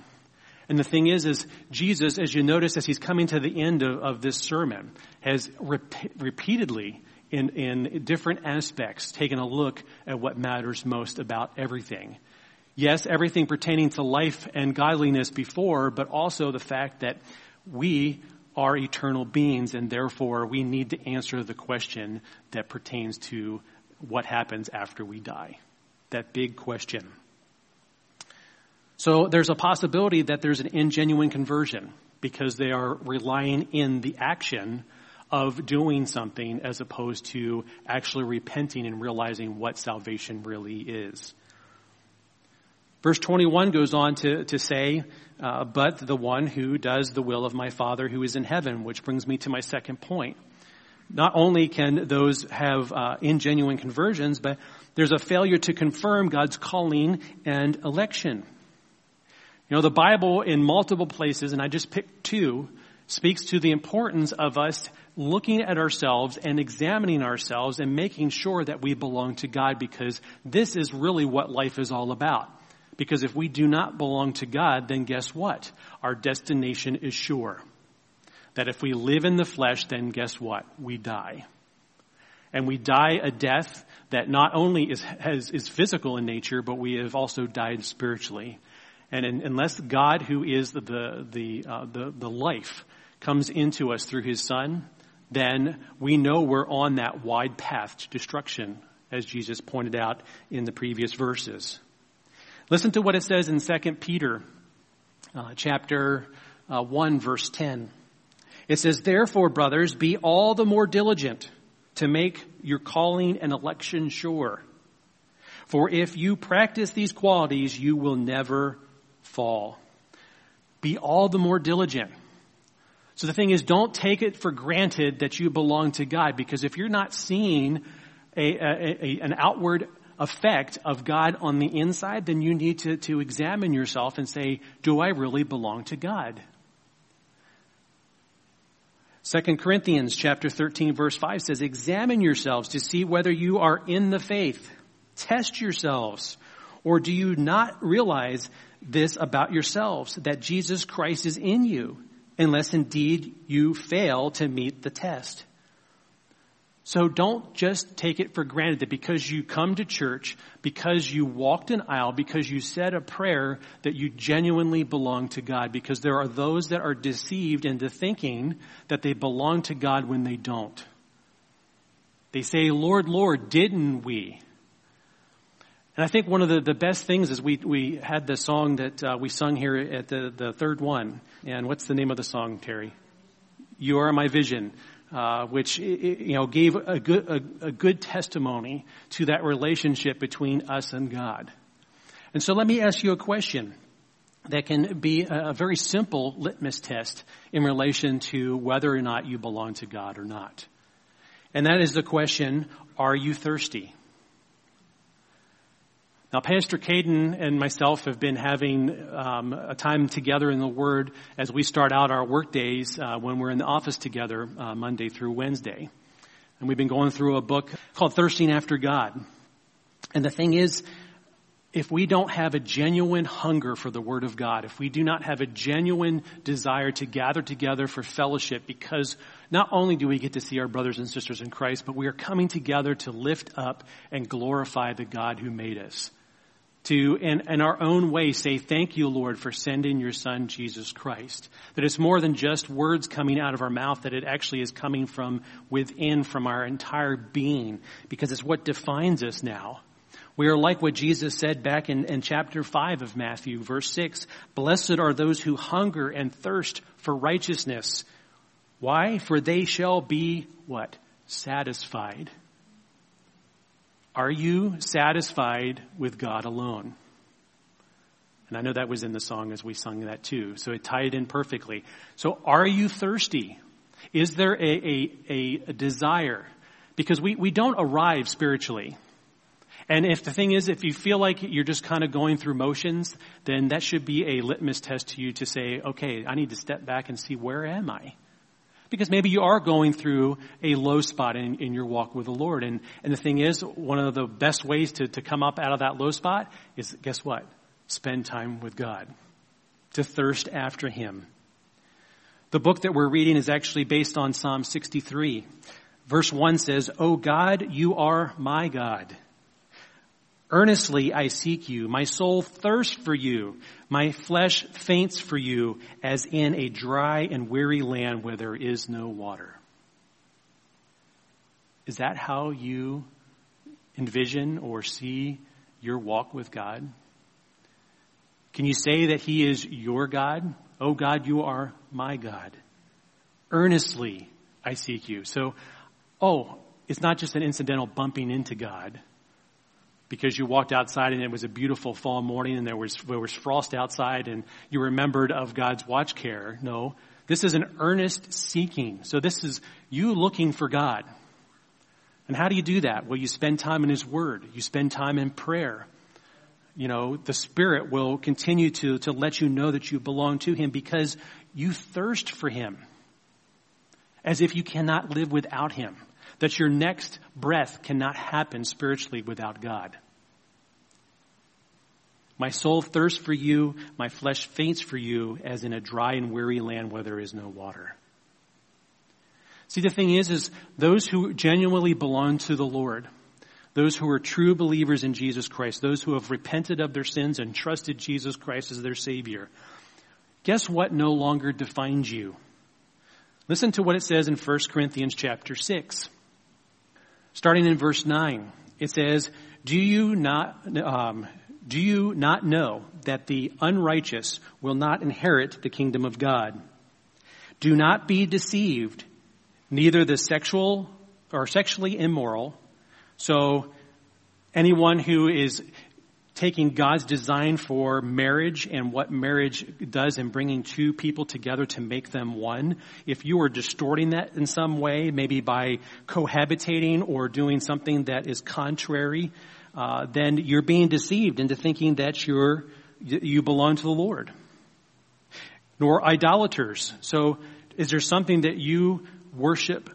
And 0.69 0.79
the 0.79 0.85
thing 0.85 1.07
is, 1.07 1.25
is 1.25 1.47
Jesus, 1.71 2.19
as 2.19 2.35
you 2.35 2.43
notice 2.43 2.77
as 2.77 2.85
he's 2.85 2.99
coming 2.99 3.29
to 3.29 3.41
the 3.41 3.61
end 3.61 3.83
of, 3.83 4.03
of 4.03 4.21
this 4.21 4.37
sermon, 4.37 4.93
has 5.21 5.51
rep- 5.59 5.95
repeatedly 6.19 7.03
in, 7.31 7.51
in 7.51 8.05
different 8.05 8.41
aspects 8.45 9.13
taking 9.13 9.39
a 9.39 9.47
look 9.47 9.83
at 10.07 10.19
what 10.19 10.37
matters 10.37 10.85
most 10.85 11.19
about 11.19 11.53
everything. 11.57 12.17
Yes, 12.75 13.07
everything 13.07 13.47
pertaining 13.47 13.91
to 13.91 14.03
life 14.03 14.49
and 14.55 14.75
godliness 14.75 15.31
before, 15.31 15.91
but 15.91 16.09
also 16.09 16.51
the 16.51 16.59
fact 16.59 17.01
that 17.01 17.19
we 17.71 18.21
are 18.57 18.77
eternal 18.77 19.25
beings 19.25 19.75
and 19.75 19.91
therefore 19.91 20.47
we 20.47 20.65
need 20.65 20.91
to 20.91 21.09
answer 21.09 21.43
the 21.43 21.55
question 21.55 22.21
that 22.51 22.69
pertains 22.69 23.19
to 23.19 23.61
what 24.09 24.25
happens 24.25 24.69
after 24.73 25.05
we 25.05 25.21
die. 25.21 25.59
That 26.11 26.33
big 26.33 26.57
question. 26.57 27.09
So 28.97 29.29
there's 29.29 29.51
a 29.51 29.55
possibility 29.55 30.23
that 30.23 30.43
there's 30.43 30.61
an 30.61 30.71
ingenuine 30.71 31.31
conversion 31.31 31.93
because 32.21 32.57
they 32.57 32.71
are 32.71 32.95
relying 32.95 33.69
in 33.73 34.01
the 34.01 34.17
action 34.19 34.85
of 35.31 35.65
doing 35.65 36.07
something 36.07 36.61
as 36.65 36.81
opposed 36.81 37.27
to 37.27 37.65
actually 37.87 38.25
repenting 38.25 38.87
and 38.87 39.01
realizing 39.01 39.59
what 39.59 39.79
salvation 39.79 40.43
really 40.43 40.81
is. 40.81 41.35
Verse 43.03 43.19
21 43.19 43.71
goes 43.71 43.95
on 43.95 44.15
to, 44.17 44.45
to 44.45 44.59
say, 44.59 45.05
uh, 45.43 45.65
but 45.65 45.99
the 45.99 46.17
one 46.17 46.47
who 46.47 46.77
does 46.77 47.11
the 47.11 47.23
will 47.23 47.47
of 47.47 47.55
my 47.55 47.71
Father 47.71 48.09
who 48.09 48.23
is 48.23 48.37
in 48.37 48.45
heaven, 48.45 48.85
which 48.85 49.03
brings 49.03 49.27
me 49.27 49.39
to 49.39 49.49
my 49.49 49.61
second 49.61 50.01
point. 50.01 50.37
Not 51.09 51.33
only 51.35 51.69
can 51.69 52.07
those 52.07 52.45
have 52.51 52.93
uh, 52.93 53.17
ingenuine 53.23 53.79
conversions, 53.79 54.39
but 54.39 54.59
there's 54.95 55.13
a 55.13 55.19
failure 55.19 55.57
to 55.59 55.73
confirm 55.73 56.29
God's 56.29 56.57
calling 56.57 57.21
and 57.45 57.77
election. 57.85 58.45
You 59.69 59.77
know, 59.77 59.81
the 59.81 59.91
Bible 59.91 60.43
in 60.43 60.63
multiple 60.63 61.07
places, 61.07 61.53
and 61.53 61.63
I 61.63 61.69
just 61.69 61.91
picked 61.91 62.23
two, 62.23 62.69
speaks 63.07 63.47
to 63.47 63.61
the 63.61 63.71
importance 63.71 64.33
of 64.33 64.59
us 64.59 64.89
looking 65.21 65.61
at 65.61 65.77
ourselves 65.77 66.39
and 66.39 66.59
examining 66.59 67.23
ourselves 67.23 67.79
and 67.79 67.95
making 67.95 68.31
sure 68.31 68.65
that 68.65 68.81
we 68.81 68.95
belong 68.95 69.35
to 69.37 69.47
God 69.47 69.79
because 69.79 70.21
this 70.47 70.77
is 70.77 70.95
really 70.95 71.27
what 71.27 71.51
life 71.51 71.79
is 71.79 71.93
all 71.93 72.11
about. 72.11 72.49
Because 72.97 73.23
if 73.23 73.37
we 73.37 73.49
do 73.49 73.69
not 73.69 73.99
belong 73.99 74.33
to 74.35 74.47
God, 74.47 74.89
then 74.89 75.05
guess 75.05 75.35
what? 75.35 75.71
Our 76.03 76.15
destination 76.15 76.97
is 76.97 77.13
sure. 77.13 77.61
That 78.55 78.69
if 78.69 78.83
we 78.83 78.95
live 78.95 79.27
in 79.27 79.37
the 79.37 79.45
flesh, 79.45 79.87
then 79.89 80.09
guess 80.09 80.41
what? 80.41 80.65
We 80.81 80.97
die. 80.97 81.45
And 82.53 82.67
we 82.67 82.79
die 82.79 83.21
a 83.23 83.31
death 83.31 83.85
that 84.09 84.29
not 84.29 84.53
only 84.55 84.91
is, 84.91 85.03
has, 85.03 85.51
is 85.51 85.69
physical 85.69 86.17
in 86.17 86.25
nature, 86.25 86.63
but 86.63 86.79
we 86.79 86.95
have 86.95 87.15
also 87.15 87.47
died 87.47 87.85
spiritually. 87.85 88.59
And 89.13 89.27
in, 89.27 89.43
unless 89.43 89.79
God, 89.79 90.23
who 90.23 90.45
is 90.45 90.73
the, 90.73 90.81
the, 91.31 91.65
uh, 91.69 91.85
the, 91.85 92.13
the 92.17 92.31
life, 92.31 92.85
comes 93.21 93.51
into 93.51 93.93
us 93.93 94.07
through 94.07 94.23
his 94.23 94.41
son, 94.41 94.89
then 95.31 95.79
we 95.99 96.17
know 96.17 96.43
we're 96.43 96.69
on 96.69 96.97
that 96.97 97.25
wide 97.25 97.57
path 97.57 97.97
to 97.99 98.09
destruction, 98.09 98.79
as 99.13 99.25
Jesus 99.25 99.61
pointed 99.61 99.95
out 99.95 100.23
in 100.51 100.65
the 100.65 100.73
previous 100.73 101.13
verses. 101.13 101.79
Listen 102.71 102.91
to 102.93 103.03
what 103.03 103.15
it 103.15 103.23
says 103.23 103.49
in 103.49 103.61
2 103.61 103.95
Peter 103.95 104.43
uh, 105.35 105.53
chapter 105.57 106.27
uh, 106.69 106.83
1 106.83 107.21
verse 107.21 107.49
10. 107.51 107.91
It 108.69 108.79
says, 108.79 109.01
Therefore, 109.01 109.49
brothers, 109.49 109.95
be 109.95 110.17
all 110.17 110.55
the 110.55 110.65
more 110.65 110.87
diligent 110.87 111.51
to 111.97 112.07
make 112.07 112.45
your 112.63 112.79
calling 112.79 113.39
and 113.39 113.53
election 113.53 114.09
sure. 114.09 114.63
For 115.67 115.91
if 115.91 116.17
you 116.17 116.37
practice 116.37 116.91
these 116.91 117.13
qualities, 117.13 117.79
you 117.79 117.97
will 117.97 118.17
never 118.17 118.79
fall. 119.23 119.79
Be 120.81 120.99
all 120.99 121.29
the 121.29 121.39
more 121.39 121.59
diligent. 121.59 122.11
So 123.21 123.27
the 123.27 123.35
thing 123.35 123.51
is, 123.51 123.61
don't 123.61 123.93
take 123.93 124.23
it 124.23 124.39
for 124.39 124.51
granted 124.51 125.19
that 125.19 125.39
you 125.39 125.51
belong 125.51 125.93
to 125.93 126.07
God, 126.07 126.39
because 126.39 126.65
if 126.65 126.79
you're 126.79 126.89
not 126.89 127.13
seeing 127.13 127.85
a, 128.35 128.55
a, 128.57 128.99
a, 129.05 129.21
an 129.21 129.35
outward 129.37 129.89
effect 130.19 130.79
of 130.87 131.05
God 131.05 131.37
on 131.43 131.59
the 131.59 131.67
inside, 131.67 132.25
then 132.25 132.41
you 132.41 132.55
need 132.55 132.79
to, 132.79 132.97
to 132.97 133.21
examine 133.21 133.75
yourself 133.75 134.17
and 134.17 134.27
say, 134.27 134.61
do 134.81 135.01
I 135.01 135.09
really 135.09 135.43
belong 135.43 135.85
to 135.85 135.97
God? 135.97 136.41
2 139.25 139.59
Corinthians 139.59 140.17
chapter 140.17 140.49
13 140.49 140.95
verse 140.95 141.15
5 141.15 141.43
says, 141.43 141.61
examine 141.61 142.23
yourselves 142.23 142.71
to 142.71 142.81
see 142.81 143.05
whether 143.05 143.31
you 143.31 143.59
are 143.59 143.83
in 143.87 144.09
the 144.09 144.19
faith. 144.19 144.67
Test 145.17 145.61
yourselves. 145.61 146.39
Or 146.85 147.01
do 147.01 147.13
you 147.13 147.37
not 147.37 147.85
realize 147.85 148.49
this 148.81 149.19
about 149.21 149.53
yourselves, 149.53 150.15
that 150.15 150.41
Jesus 150.41 150.87
Christ 150.87 151.27
is 151.27 151.37
in 151.37 151.67
you, 151.67 151.99
unless 152.41 152.75
indeed 152.75 153.35
you 153.47 153.75
fail 153.75 154.31
to 154.33 154.49
meet 154.49 154.83
the 154.83 154.91
test? 154.91 155.45
So 156.83 157.07
don't 157.07 157.55
just 157.55 157.97
take 157.97 158.19
it 158.19 158.35
for 158.35 158.43
granted 158.43 158.81
that 158.81 158.89
because 158.89 159.31
you 159.31 159.45
come 159.45 159.77
to 159.77 159.85
church, 159.85 160.37
because 160.63 161.09
you 161.09 161.25
walked 161.25 161.71
an 161.71 161.83
aisle, 161.87 162.11
because 162.13 162.51
you 162.51 162.61
said 162.61 162.95
a 162.95 163.01
prayer, 163.01 163.61
that 163.83 163.95
you 163.95 164.09
genuinely 164.09 164.83
belong 164.83 165.29
to 165.31 165.43
God. 165.43 165.71
Because 165.71 166.01
there 166.01 166.19
are 166.19 166.27
those 166.27 166.71
that 166.71 166.81
are 166.81 166.95
deceived 166.95 167.67
into 167.67 167.89
thinking 167.89 168.57
that 168.89 169.03
they 169.03 169.13
belong 169.13 169.63
to 169.63 169.75
God 169.75 170.09
when 170.09 170.25
they 170.25 170.37
don't. 170.37 170.85
They 172.33 172.43
say, 172.43 172.71
Lord, 172.71 173.09
Lord, 173.09 173.51
didn't 173.51 174.03
we? 174.03 174.41
And 175.97 176.05
I 176.05 176.09
think 176.09 176.29
one 176.29 176.41
of 176.41 176.49
the, 176.49 176.61
the 176.61 176.75
best 176.75 177.05
things 177.05 177.31
is 177.31 177.43
we, 177.43 177.57
we 177.57 178.01
had 178.03 178.27
the 178.27 178.37
song 178.37 178.77
that 178.77 179.03
uh, 179.03 179.17
we 179.21 179.29
sung 179.29 179.57
here 179.57 179.77
at 179.77 180.09
the, 180.09 180.33
the 180.35 180.53
third 180.53 180.81
one. 180.81 181.21
And 181.45 181.67
what's 181.67 181.87
the 181.87 181.95
name 181.95 182.11
of 182.11 182.17
the 182.17 182.25
song, 182.25 182.59
Terry? 182.59 182.95
You 183.79 183.99
are 183.99 184.13
my 184.13 184.29
vision 184.29 184.73
uh, 185.13 185.47
which 185.47 185.79
you 185.79 186.35
know 186.35 186.47
gave 186.47 186.77
a 186.77 187.01
good 187.01 187.29
a, 187.29 187.67
a 187.67 187.73
good 187.73 188.01
testimony 188.01 188.85
to 189.11 189.27
that 189.27 189.43
relationship 189.43 190.19
between 190.19 190.71
us 190.71 190.93
and 190.93 191.11
God. 191.11 191.51
And 192.33 192.43
so, 192.43 192.55
let 192.55 192.67
me 192.67 192.81
ask 192.81 193.03
you 193.03 193.13
a 193.13 193.17
question 193.17 193.75
that 194.49 194.67
can 194.67 194.99
be 195.01 195.27
a 195.29 195.53
very 195.53 195.77
simple 195.77 196.35
litmus 196.39 196.81
test 196.81 197.25
in 197.53 197.63
relation 197.63 198.21
to 198.21 198.57
whether 198.57 198.91
or 198.91 199.03
not 199.03 199.27
you 199.27 199.39
belong 199.39 199.75
to 199.75 199.87
God 199.87 200.19
or 200.19 200.25
not. 200.25 200.67
And 201.53 201.67
that 201.67 201.81
is 201.81 201.93
the 201.93 202.03
question, 202.03 202.69
are 202.97 203.15
you 203.15 203.35
thirsty? 203.35 203.93
Now, 206.33 206.39
Pastor 206.39 206.79
Caden 206.79 207.37
and 207.41 207.59
myself 207.59 208.05
have 208.05 208.21
been 208.21 208.37
having 208.37 208.97
um, 209.13 209.53
a 209.53 209.75
time 209.75 210.09
together 210.09 210.49
in 210.49 210.61
the 210.61 210.69
Word 210.69 211.11
as 211.37 211.51
we 211.51 211.65
start 211.65 211.91
out 211.91 212.13
our 212.13 212.25
work 212.25 212.53
days 212.53 213.01
uh, 213.01 213.19
when 213.19 213.41
we're 213.41 213.51
in 213.51 213.59
the 213.59 213.65
office 213.65 213.99
together 213.99 214.49
uh, 214.57 214.77
Monday 214.77 215.09
through 215.09 215.33
Wednesday. 215.33 215.91
And 216.61 216.69
we've 216.69 216.79
been 216.79 216.87
going 216.87 217.11
through 217.11 217.37
a 217.37 217.43
book 217.43 217.73
called 217.95 218.15
Thirsting 218.15 218.53
After 218.53 218.79
God. 218.79 219.19
And 220.15 220.25
the 220.25 220.31
thing 220.31 220.55
is, 220.55 220.85
if 221.73 221.91
we 221.91 222.07
don't 222.07 222.31
have 222.31 222.55
a 222.55 222.61
genuine 222.61 223.25
hunger 223.25 223.75
for 223.75 223.91
the 223.91 224.01
Word 224.01 224.23
of 224.23 224.37
God, 224.37 224.65
if 224.65 224.79
we 224.79 224.89
do 224.89 225.03
not 225.03 225.25
have 225.25 225.41
a 225.41 225.47
genuine 225.47 226.23
desire 226.45 226.93
to 226.93 227.07
gather 227.07 227.43
together 227.43 227.89
for 227.89 228.05
fellowship, 228.05 228.69
because 228.69 229.17
not 229.51 229.71
only 229.73 229.97
do 229.97 230.07
we 230.07 230.21
get 230.21 230.35
to 230.35 230.41
see 230.41 230.61
our 230.61 230.69
brothers 230.69 230.99
and 230.99 231.11
sisters 231.11 231.41
in 231.41 231.51
Christ, 231.51 231.87
but 231.87 231.97
we 231.97 232.07
are 232.07 232.13
coming 232.13 232.47
together 232.47 232.95
to 232.95 233.11
lift 233.11 233.51
up 233.57 233.83
and 234.13 234.29
glorify 234.29 234.93
the 234.93 235.05
God 235.05 235.41
who 235.41 235.51
made 235.51 235.77
us 235.77 236.13
to, 236.85 237.17
in, 237.17 237.43
in 237.49 237.61
our 237.61 237.81
own 237.81 238.11
way, 238.11 238.33
say, 238.33 238.59
thank 238.59 238.97
you, 238.97 239.09
Lord, 239.09 239.39
for 239.39 239.53
sending 239.53 240.01
your 240.01 240.13
son, 240.13 240.49
Jesus 240.49 240.93
Christ. 240.93 241.49
That 241.75 241.85
it's 241.85 241.99
more 241.99 242.21
than 242.21 242.35
just 242.35 242.71
words 242.71 243.07
coming 243.07 243.39
out 243.39 243.55
of 243.55 243.61
our 243.61 243.71
mouth, 243.71 244.03
that 244.03 244.15
it 244.15 244.25
actually 244.25 244.63
is 244.63 244.71
coming 244.71 245.07
from 245.07 245.43
within, 245.69 246.25
from 246.25 246.47
our 246.47 246.65
entire 246.65 247.17
being, 247.17 247.81
because 248.09 248.33
it's 248.33 248.43
what 248.43 248.65
defines 248.65 249.23
us 249.23 249.43
now. 249.43 249.81
We 250.37 250.49
are 250.49 250.57
like 250.57 250.81
what 250.81 250.95
Jesus 250.95 251.37
said 251.37 251.63
back 251.63 251.91
in, 251.91 252.07
in 252.07 252.23
chapter 252.23 252.63
5 252.63 253.03
of 253.03 253.15
Matthew, 253.15 253.59
verse 253.63 253.91
6. 253.91 254.27
Blessed 254.55 254.99
are 254.99 255.13
those 255.13 255.39
who 255.41 255.57
hunger 255.57 256.09
and 256.09 256.35
thirst 256.35 256.81
for 256.97 257.15
righteousness. 257.15 258.05
Why? 258.79 259.19
For 259.19 259.39
they 259.39 259.67
shall 259.67 260.01
be 260.01 260.47
what? 260.67 260.97
Satisfied. 261.27 262.31
Are 264.15 264.31
you 264.31 264.81
satisfied 264.81 265.83
with 265.97 266.19
God 266.19 266.45
alone? 266.45 266.95
And 268.49 268.59
I 268.59 268.63
know 268.63 268.73
that 268.73 268.89
was 268.89 269.05
in 269.05 269.13
the 269.13 269.21
song 269.21 269.53
as 269.53 269.63
we 269.63 269.75
sung 269.75 270.01
that 270.01 270.25
too. 270.25 270.57
So 270.57 270.73
it 270.73 270.83
tied 270.83 271.15
in 271.15 271.27
perfectly. 271.27 271.85
So 272.17 272.39
are 272.45 272.67
you 272.67 272.89
thirsty? 272.89 273.59
Is 274.13 274.35
there 274.35 274.55
a, 274.55 275.13
a, 275.29 275.63
a, 275.69 275.73
desire? 275.73 276.47
Because 276.97 277.21
we, 277.21 277.37
we 277.37 277.53
don't 277.53 277.77
arrive 277.79 278.29
spiritually. 278.29 278.97
And 279.89 280.05
if 280.05 280.25
the 280.25 280.33
thing 280.33 280.53
is, 280.53 280.69
if 280.69 280.83
you 280.83 280.93
feel 280.93 281.19
like 281.19 281.43
you're 281.43 281.65
just 281.65 281.85
kind 281.85 282.03
of 282.03 282.11
going 282.11 282.39
through 282.39 282.55
motions, 282.55 283.17
then 283.45 283.69
that 283.69 283.83
should 283.83 284.05
be 284.05 284.39
a 284.39 284.43
litmus 284.43 284.81
test 284.81 285.09
to 285.09 285.21
you 285.21 285.33
to 285.35 285.47
say, 285.47 285.81
okay, 285.85 286.25
I 286.27 286.35
need 286.35 286.51
to 286.51 286.57
step 286.57 286.85
back 286.85 287.09
and 287.09 287.19
see 287.19 287.37
where 287.37 287.65
am 287.65 287.89
I? 287.89 288.15
Because 288.91 289.09
maybe 289.09 289.31
you 289.31 289.43
are 289.43 289.61
going 289.61 289.93
through 289.93 290.39
a 290.63 290.75
low 290.75 291.01
spot 291.01 291.37
in, 291.37 291.63
in 291.63 291.73
your 291.73 291.87
walk 291.87 292.15
with 292.15 292.27
the 292.27 292.33
Lord. 292.33 292.65
And, 292.65 292.81
and 293.05 293.13
the 293.13 293.17
thing 293.17 293.39
is, 293.39 293.61
one 293.61 294.01
of 294.01 294.15
the 294.15 294.27
best 294.27 294.65
ways 294.65 294.93
to, 294.93 295.07
to 295.09 295.23
come 295.23 295.43
up 295.43 295.59
out 295.61 295.73
of 295.73 295.79
that 295.79 295.97
low 295.97 296.11
spot 296.11 296.53
is, 296.77 296.97
guess 297.01 297.25
what? 297.25 297.47
Spend 297.87 298.27
time 298.27 298.61
with 298.61 298.75
God. 298.75 299.07
To 299.95 300.05
thirst 300.05 300.49
after 300.53 300.89
Him. 300.89 301.27
The 302.51 302.61
book 302.61 302.81
that 302.81 302.95
we're 302.95 303.09
reading 303.09 303.37
is 303.37 303.49
actually 303.49 303.85
based 303.85 304.19
on 304.19 304.33
Psalm 304.33 304.65
63. 304.65 305.47
Verse 306.09 306.33
1 306.33 306.59
says, 306.59 306.91
O 306.99 307.17
God, 307.17 307.67
you 307.71 307.95
are 307.95 308.33
my 308.37 308.67
God. 308.67 309.17
Earnestly 310.51 311.15
I 311.15 311.29
seek 311.29 311.69
you. 311.69 311.87
My 311.87 312.03
soul 312.03 312.43
thirsts 312.43 312.95
for 312.95 313.15
you. 313.15 313.61
My 313.91 314.13
flesh 314.13 314.65
faints 314.73 315.19
for 315.19 315.37
you 315.37 315.81
as 316.01 316.25
in 316.25 316.55
a 316.55 316.69
dry 316.69 317.29
and 317.31 317.51
weary 317.51 317.83
land 317.83 318.23
where 318.23 318.37
there 318.37 318.55
is 318.55 318.89
no 318.89 319.09
water. 319.09 319.59
Is 321.87 321.97
that 321.97 322.17
how 322.17 322.51
you 322.51 323.05
envision 323.99 324.59
or 324.59 324.83
see 324.83 325.41
your 325.81 325.99
walk 325.99 326.33
with 326.33 326.53
God? 326.53 326.89
Can 328.53 328.65
you 328.65 328.75
say 328.75 329.07
that 329.07 329.21
He 329.21 329.45
is 329.45 329.65
your 329.65 330.07
God? 330.07 330.55
Oh 330.81 330.95
God, 330.95 331.27
you 331.27 331.43
are 331.43 331.73
my 331.91 332.17
God. 332.17 332.57
Earnestly 333.51 334.31
I 334.65 334.75
seek 334.75 335.09
you. 335.09 335.25
So, 335.25 335.55
oh, 336.21 336.59
it's 336.87 337.01
not 337.01 337.19
just 337.19 337.35
an 337.35 337.43
incidental 337.43 337.87
bumping 337.87 338.31
into 338.31 338.55
God 338.55 339.01
because 340.11 340.37
you 340.37 340.45
walked 340.45 340.73
outside 340.73 341.13
and 341.15 341.23
it 341.23 341.31
was 341.31 341.45
a 341.45 341.49
beautiful 341.49 341.95
fall 341.95 342.21
morning 342.21 342.59
and 342.59 342.67
there 342.67 342.77
was, 342.77 342.97
there 342.97 343.19
was 343.19 343.33
frost 343.33 343.73
outside 343.73 344.29
and 344.29 344.43
you 344.69 344.81
remembered 344.81 345.33
of 345.33 345.55
God's 345.55 345.87
watch 345.87 346.15
care. 346.15 346.59
No, 346.61 346.97
this 347.29 347.45
is 347.45 347.55
an 347.55 347.77
earnest 347.79 348.33
seeking. 348.33 349.05
So 349.05 349.21
this 349.21 349.45
is 349.45 349.61
you 349.89 350.13
looking 350.13 350.53
for 350.53 350.69
God. 350.69 351.05
And 352.27 352.37
how 352.37 352.49
do 352.49 352.57
you 352.57 352.63
do 352.63 352.81
that? 352.83 353.07
Well, 353.07 353.19
you 353.19 353.29
spend 353.29 353.61
time 353.61 353.85
in 353.85 353.89
His 353.89 354.05
Word. 354.05 354.45
You 354.53 354.61
spend 354.61 354.91
time 354.93 355.17
in 355.17 355.31
prayer. 355.31 355.87
You 356.77 356.89
know, 356.89 357.17
the 357.17 357.33
Spirit 357.33 357.91
will 357.91 358.19
continue 358.19 358.71
to, 358.71 358.99
to 358.99 359.13
let 359.13 359.41
you 359.41 359.49
know 359.49 359.71
that 359.71 359.91
you 359.93 360.01
belong 360.01 360.41
to 360.41 360.55
Him 360.55 360.71
because 360.71 361.17
you 361.55 361.73
thirst 361.73 362.33
for 362.33 362.49
Him. 362.49 362.79
As 364.25 364.41
if 364.41 364.57
you 364.57 364.63
cannot 364.65 365.11
live 365.11 365.31
without 365.31 365.73
Him 365.73 365.97
that 366.41 366.59
your 366.59 366.69
next 366.69 367.19
breath 367.37 367.83
cannot 367.83 368.17
happen 368.17 368.65
spiritually 368.65 369.23
without 369.23 369.63
God. 369.63 369.97
My 372.39 372.49
soul 372.49 372.81
thirsts 372.81 373.19
for 373.19 373.35
you, 373.35 373.77
my 373.99 374.09
flesh 374.09 374.47
faints 374.47 374.81
for 374.81 374.97
you, 374.97 375.39
as 375.45 375.63
in 375.63 375.75
a 375.75 375.81
dry 375.81 376.15
and 376.15 376.33
weary 376.33 376.61
land 376.61 376.91
where 376.91 377.03
there 377.03 377.21
is 377.21 377.35
no 377.35 377.49
water. 377.49 377.95
See, 379.69 379.83
the 379.83 379.91
thing 379.91 380.15
is, 380.15 380.31
is 380.31 380.51
those 380.79 381.07
who 381.07 381.35
genuinely 381.35 381.93
belong 381.93 382.39
to 382.39 382.57
the 382.57 382.67
Lord, 382.67 383.07
those 383.75 383.95
who 383.95 384.09
are 384.09 384.19
true 384.19 384.55
believers 384.55 385.05
in 385.05 385.13
Jesus 385.13 385.49
Christ, 385.49 385.83
those 385.83 386.03
who 386.03 386.15
have 386.15 386.31
repented 386.31 386.81
of 386.81 386.95
their 386.95 387.05
sins 387.05 387.39
and 387.39 387.55
trusted 387.55 387.99
Jesus 387.99 388.37
Christ 388.37 388.73
as 388.73 388.83
their 388.83 388.95
Savior, 388.95 389.51
guess 390.43 390.69
what 390.69 390.95
no 390.95 391.13
longer 391.13 391.53
defines 391.53 392.11
you? 392.11 392.35
Listen 393.49 393.71
to 393.73 393.83
what 393.83 393.97
it 393.97 394.03
says 394.03 394.29
in 394.29 394.37
1 394.37 394.59
Corinthians 394.71 395.15
chapter 395.15 395.55
6. 395.55 396.09
Starting 397.33 397.67
in 397.67 397.77
verse 397.77 398.05
9, 398.05 398.51
it 398.79 398.91
says, 398.91 399.31
Do 399.65 399.79
you 399.79 400.17
not, 400.17 400.67
um, 400.79 401.27
do 401.67 401.79
you 401.79 402.15
not 402.15 402.45
know 402.45 402.85
that 403.05 403.27
the 403.27 403.53
unrighteous 403.61 404.41
will 404.61 404.75
not 404.75 405.03
inherit 405.03 405.63
the 405.63 405.71
kingdom 405.71 406.05
of 406.05 406.19
God? 406.19 406.61
Do 407.61 407.77
not 407.77 408.09
be 408.09 408.27
deceived, 408.27 409.05
neither 409.71 410.05
the 410.05 410.17
sexual 410.17 410.91
or 411.33 411.47
sexually 411.47 411.99
immoral. 411.99 412.59
So 413.17 413.73
anyone 414.55 414.99
who 414.99 415.29
is 415.29 415.63
taking 416.41 416.71
God's 416.71 417.05
design 417.05 417.59
for 417.59 418.01
marriage 418.01 418.67
and 418.67 418.95
what 418.95 419.11
marriage 419.11 419.63
does 419.91 420.17
in 420.17 420.31
bringing 420.31 420.63
two 420.63 420.95
people 420.95 421.27
together 421.27 421.67
to 421.67 421.83
make 421.83 422.13
them 422.13 422.35
one, 422.35 422.77
if 423.05 423.27
you 423.27 423.43
are 423.43 423.51
distorting 423.51 424.11
that 424.11 424.35
in 424.37 424.47
some 424.47 424.79
way, 424.79 425.11
maybe 425.11 425.43
by 425.43 425.81
cohabitating 426.07 427.07
or 427.07 427.29
doing 427.29 427.61
something 427.61 428.05
that 428.05 428.27
is 428.27 428.41
contrary, 428.41 429.33
uh, 429.75 430.07
then 430.11 430.39
you're 430.39 430.63
being 430.63 430.89
deceived 430.89 431.41
into 431.41 431.55
thinking 431.55 431.97
that 431.97 432.27
you're 432.27 432.65
you 433.03 433.43
belong 433.43 433.77
to 433.77 433.83
the 433.83 433.91
Lord. 433.91 434.33
Nor 435.79 436.03
idolaters. 436.03 436.95
So, 437.03 437.37
is 437.77 437.91
there 437.91 438.01
something 438.01 438.43
that 438.43 438.57
you 438.57 439.07
worship 439.37 439.91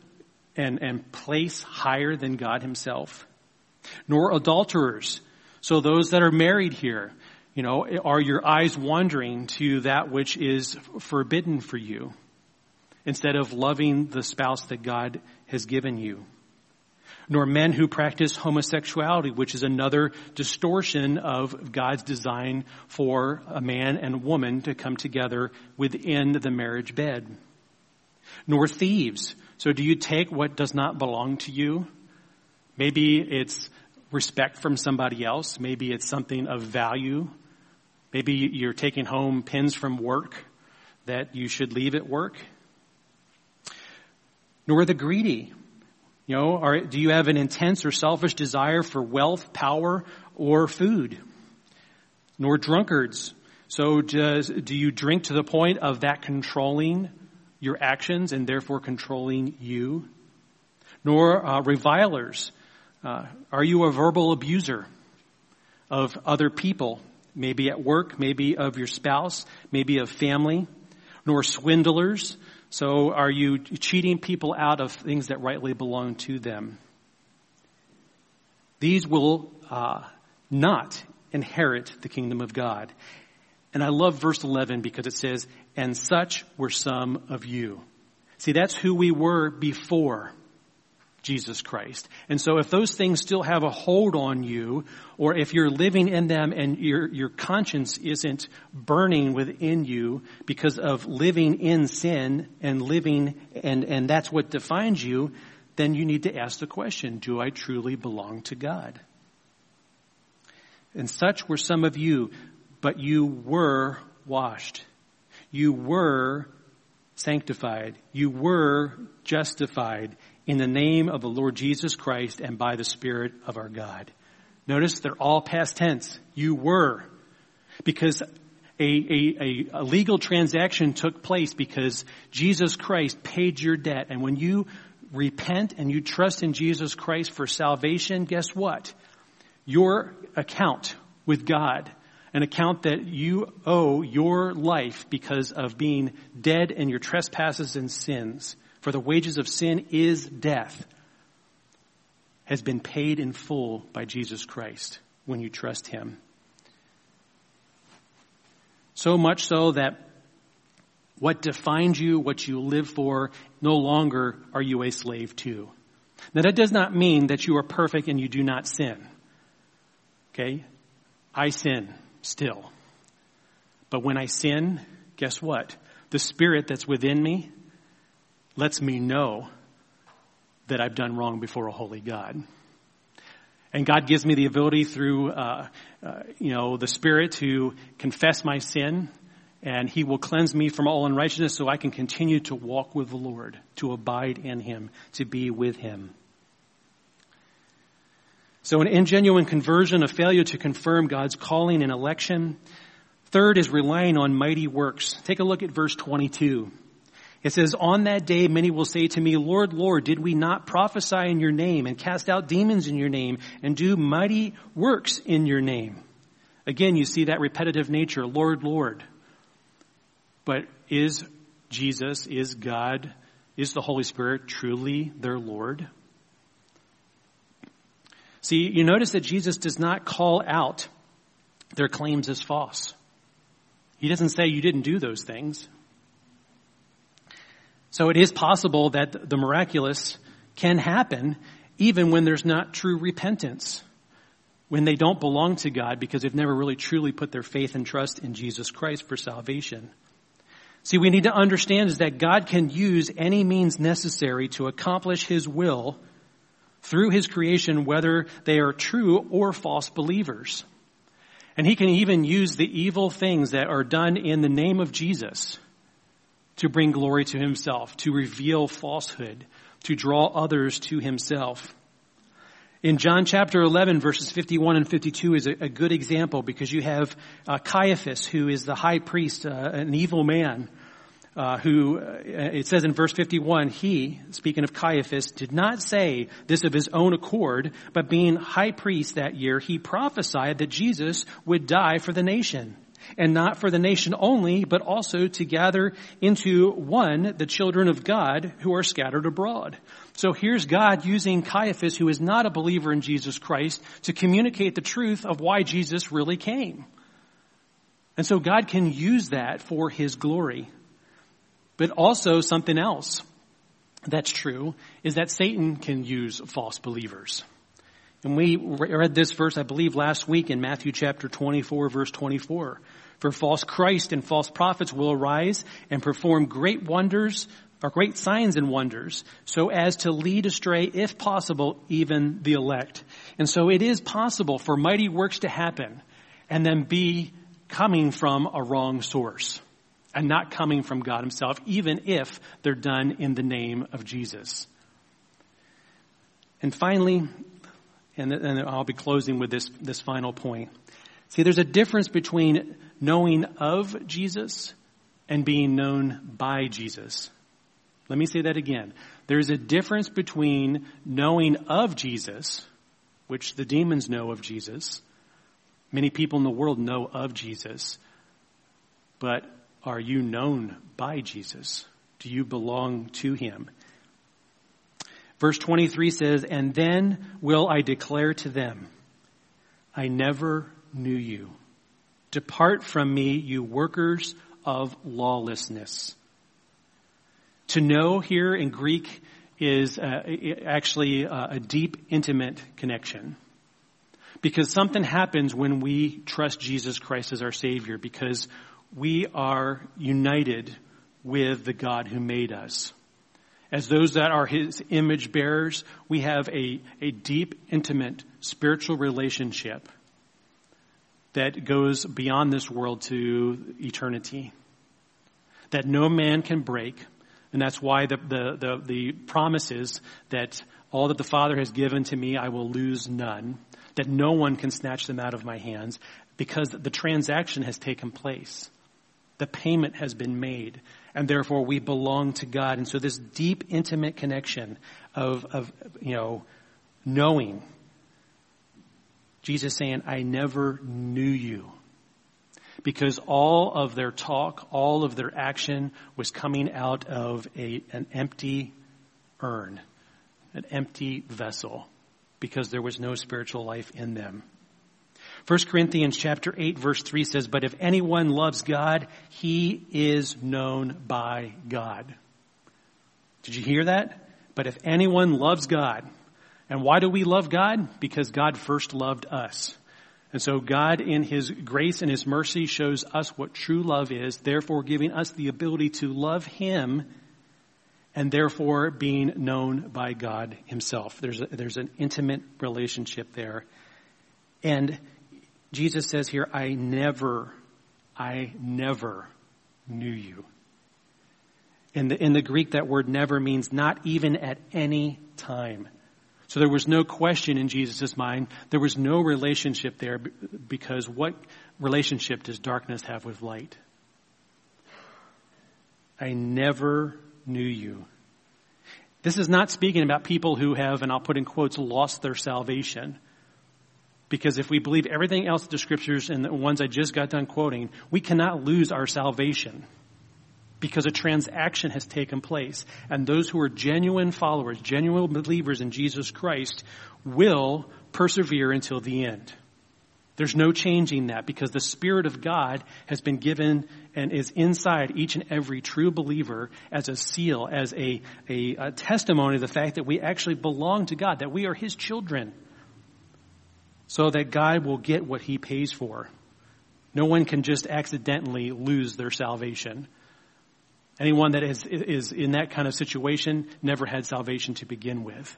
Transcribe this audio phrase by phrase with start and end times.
[0.56, 3.26] and and place higher than God Himself?
[4.08, 5.22] Nor adulterers
[5.66, 7.12] so those that are married here,
[7.56, 12.14] you know, are your eyes wandering to that which is forbidden for you
[13.04, 16.24] instead of loving the spouse that God has given you?
[17.28, 23.98] Nor men who practice homosexuality, which is another distortion of God's design for a man
[23.98, 27.26] and woman to come together within the marriage bed.
[28.46, 29.34] Nor thieves.
[29.58, 31.88] So do you take what does not belong to you?
[32.78, 33.68] Maybe it's
[34.16, 35.60] respect from somebody else.
[35.60, 37.30] Maybe it's something of value.
[38.14, 40.34] Maybe you're taking home pins from work
[41.06, 42.38] that you should leave at work.
[44.66, 45.54] Nor the greedy.
[46.26, 50.68] You know, are, do you have an intense or selfish desire for wealth, power, or
[50.68, 51.20] food?
[52.40, 53.36] Nor drunkards.
[53.68, 57.10] So does, do you drink to the point of that controlling
[57.60, 60.08] your actions and therefore controlling you?
[61.04, 62.52] Nor uh, revilers.
[63.04, 64.86] Uh, are you a verbal abuser
[65.90, 67.00] of other people?
[67.36, 70.68] Maybe at work, maybe of your spouse, maybe of family,
[71.26, 72.38] nor swindlers.
[72.70, 76.78] So are you cheating people out of things that rightly belong to them?
[78.80, 80.04] These will uh,
[80.50, 82.92] not inherit the kingdom of God.
[83.74, 87.82] And I love verse 11 because it says, and such were some of you.
[88.38, 90.32] See, that's who we were before.
[91.26, 92.08] Jesus Christ.
[92.30, 94.86] And so if those things still have a hold on you,
[95.18, 100.78] or if you're living in them and your, your conscience isn't burning within you because
[100.78, 103.34] of living in sin and living,
[103.64, 105.32] and, and that's what defines you,
[105.78, 109.00] then you need to ask the question, do I truly belong to God?
[110.94, 112.30] And such were some of you,
[112.82, 114.86] but you were washed.
[115.50, 116.48] You were
[117.16, 117.96] sanctified.
[118.14, 123.34] You were justified in the name of the Lord Jesus Christ and by the Spirit
[123.48, 124.12] of our God.
[124.68, 126.20] Notice they're all past tense.
[126.34, 127.04] You were.
[127.84, 128.22] Because
[128.80, 134.08] a, a, a, legal transaction took place because Jesus Christ paid your debt.
[134.10, 134.68] And when you
[135.12, 138.94] repent and you trust in Jesus Christ for salvation, guess what?
[139.66, 141.92] Your account with God,
[142.34, 147.90] an account that you owe your life because of being dead in your trespasses and
[147.90, 148.56] sins,
[148.86, 150.86] for the wages of sin is death,
[152.44, 156.20] has been paid in full by Jesus Christ when you trust Him.
[158.94, 160.02] So much so that
[161.18, 165.68] what defines you, what you live for, no longer are you a slave to.
[166.36, 169.08] Now that does not mean that you are perfect and you do not sin.
[170.32, 170.64] Okay?
[171.34, 172.72] I sin still.
[173.90, 174.80] But when I sin,
[175.18, 175.76] guess what?
[176.12, 177.50] The spirit that's within me
[178.56, 179.48] lets me know
[180.68, 182.42] that I've done wrong before a holy God.
[183.74, 185.68] And God gives me the ability through, uh,
[186.02, 189.10] uh, you know, the Spirit to confess my sin,
[189.62, 193.10] and He will cleanse me from all unrighteousness so I can continue to walk with
[193.10, 196.14] the Lord, to abide in Him, to be with Him.
[198.64, 202.58] So an ingenuine conversion, a failure to confirm God's calling and election.
[203.26, 205.14] Third is relying on mighty works.
[205.26, 206.72] Take a look at verse 22.
[207.46, 210.66] It says, on that day many will say to me, Lord, Lord, did we not
[210.66, 215.20] prophesy in your name and cast out demons in your name and do mighty works
[215.20, 216.04] in your name?
[216.66, 219.04] Again, you see that repetitive nature, Lord, Lord.
[220.44, 221.24] But is
[221.70, 223.14] Jesus, is God,
[223.56, 225.88] is the Holy Spirit truly their Lord?
[228.42, 230.88] See, you notice that Jesus does not call out
[231.76, 232.96] their claims as false.
[234.00, 235.68] He doesn't say you didn't do those things.
[237.96, 240.18] So it is possible that the miraculous
[240.58, 241.38] can happen
[241.78, 243.82] even when there's not true repentance,
[244.68, 247.86] when they don't belong to God because they've never really truly put their faith and
[247.86, 249.92] trust in Jesus Christ for salvation.
[250.84, 255.26] See, we need to understand is that God can use any means necessary to accomplish
[255.26, 255.98] His will
[256.82, 260.66] through His creation, whether they are true or false believers.
[261.56, 264.92] And He can even use the evil things that are done in the name of
[264.92, 265.60] Jesus
[266.58, 269.46] to bring glory to himself, to reveal falsehood,
[269.84, 271.76] to draw others to himself.
[272.82, 276.82] In John chapter 11 verses 51 and 52 is a, a good example because you
[276.84, 277.16] have
[277.48, 280.70] uh, Caiaphas who is the high priest, uh, an evil man,
[281.36, 286.30] uh, who, uh, it says in verse 51, he, speaking of Caiaphas, did not say
[286.48, 291.26] this of his own accord, but being high priest that year, he prophesied that Jesus
[291.44, 292.78] would die for the nation
[293.18, 298.04] and not for the nation only, but also to gather into one the children of
[298.04, 299.78] God who are scattered abroad.
[300.16, 304.76] So here's God using Caiaphas, who is not a believer in Jesus Christ, to communicate
[304.76, 306.86] the truth of why Jesus really came.
[308.18, 310.70] And so God can use that for His glory.
[311.78, 313.22] But also something else
[314.08, 317.44] that's true is that Satan can use false believers.
[318.24, 322.82] And we read this verse, I believe, last week in Matthew chapter 24, verse 24.
[323.20, 327.48] For false Christ and false prophets will arise and perform great wonders
[327.84, 333.04] or great signs and wonders so as to lead astray, if possible, even the elect.
[333.38, 336.02] And so it is possible for mighty works to happen
[336.50, 337.32] and then be
[337.68, 339.62] coming from a wrong source
[340.14, 344.68] and not coming from God himself, even if they're done in the name of Jesus.
[346.62, 347.28] And finally,
[348.18, 350.70] and, and I'll be closing with this, this final point.
[351.30, 354.74] See, there's a difference between knowing of Jesus
[355.28, 357.30] and being known by Jesus.
[358.10, 358.94] Let me say that again.
[359.28, 362.66] There's a difference between knowing of Jesus,
[363.28, 365.02] which the demons know of Jesus.
[365.92, 367.98] Many people in the world know of Jesus.
[369.20, 369.46] But
[369.84, 371.86] are you known by Jesus?
[372.20, 373.70] Do you belong to him?
[375.40, 378.88] Verse 23 says, And then will I declare to them,
[379.96, 381.52] I never knew you.
[382.36, 386.14] Depart from me, you workers of lawlessness.
[387.68, 389.22] To know here in Greek
[389.58, 390.24] is uh,
[390.66, 393.38] actually uh, a deep, intimate connection.
[394.42, 398.50] Because something happens when we trust Jesus Christ as our Savior, because
[398.94, 400.76] we are united
[401.24, 402.92] with the God who made us.
[403.72, 409.88] As those that are His image bearers, we have a, a deep, intimate spiritual relationship
[411.36, 414.54] that goes beyond this world to eternity.
[415.70, 416.96] That no man can break.
[417.52, 419.16] And that's why the, the, the, the
[420.30, 423.60] that all that the Father has given to me, I will lose none.
[423.96, 426.00] That no one can snatch them out of my hands
[426.38, 428.70] because the transaction has taken place.
[429.38, 430.82] The payment has been made
[431.14, 432.78] and therefore we belong to God.
[432.78, 434.78] And so this deep, intimate connection
[435.14, 435.72] of, of,
[436.02, 436.44] you know,
[437.04, 437.62] knowing
[439.46, 441.72] Jesus saying, I never knew you.
[442.82, 448.08] Because all of their talk, all of their action was coming out of a, an
[448.12, 448.74] empty
[449.40, 449.80] urn,
[450.56, 451.88] an empty vessel,
[452.40, 454.42] because there was no spiritual life in them.
[455.48, 460.98] 1 Corinthians chapter 8 verse 3 says, But if anyone loves God, he is known
[461.08, 462.14] by God.
[463.44, 464.28] Did you hear that?
[464.56, 466.10] But if anyone loves God,
[466.70, 468.00] and why do we love God?
[468.00, 469.76] Because God first loved us.
[470.34, 474.38] And so God in His grace and His mercy shows us what true love is,
[474.38, 477.06] therefore giving us the ability to love Him
[478.16, 481.22] and therefore being known by God Himself.
[481.22, 483.66] There's, a, there's an intimate relationship there.
[484.64, 484.98] And
[485.72, 487.54] Jesus says here, I never,
[488.18, 489.28] I never
[489.88, 490.46] knew you.
[491.94, 495.88] In the, in the Greek, that word never means not even at any time.
[496.56, 498.48] So there was no question in Jesus' mind.
[498.70, 501.36] There was no relationship there because what
[501.82, 503.78] relationship does darkness have with light?
[506.18, 508.06] I never knew you.
[509.22, 512.36] This is not speaking about people who have, and I'll put in quotes, lost their
[512.36, 513.20] salvation.
[514.30, 517.48] Because if we believe everything else the scriptures and the ones I just got done
[517.48, 519.86] quoting, we cannot lose our salvation
[520.80, 522.86] because a transaction has taken place.
[523.10, 526.84] And those who are genuine followers, genuine believers in Jesus Christ
[527.24, 529.54] will persevere until the end.
[530.38, 535.14] There's no changing that because the Spirit of God has been given and is inside
[535.16, 539.68] each and every true believer as a seal, as a, a, a testimony of the
[539.68, 542.52] fact that we actually belong to God, that we are His children,
[544.08, 546.28] so that God will get what He pays for.
[547.14, 550.10] No one can just accidentally lose their salvation.
[551.20, 555.58] Anyone that is, is in that kind of situation never had salvation to begin with.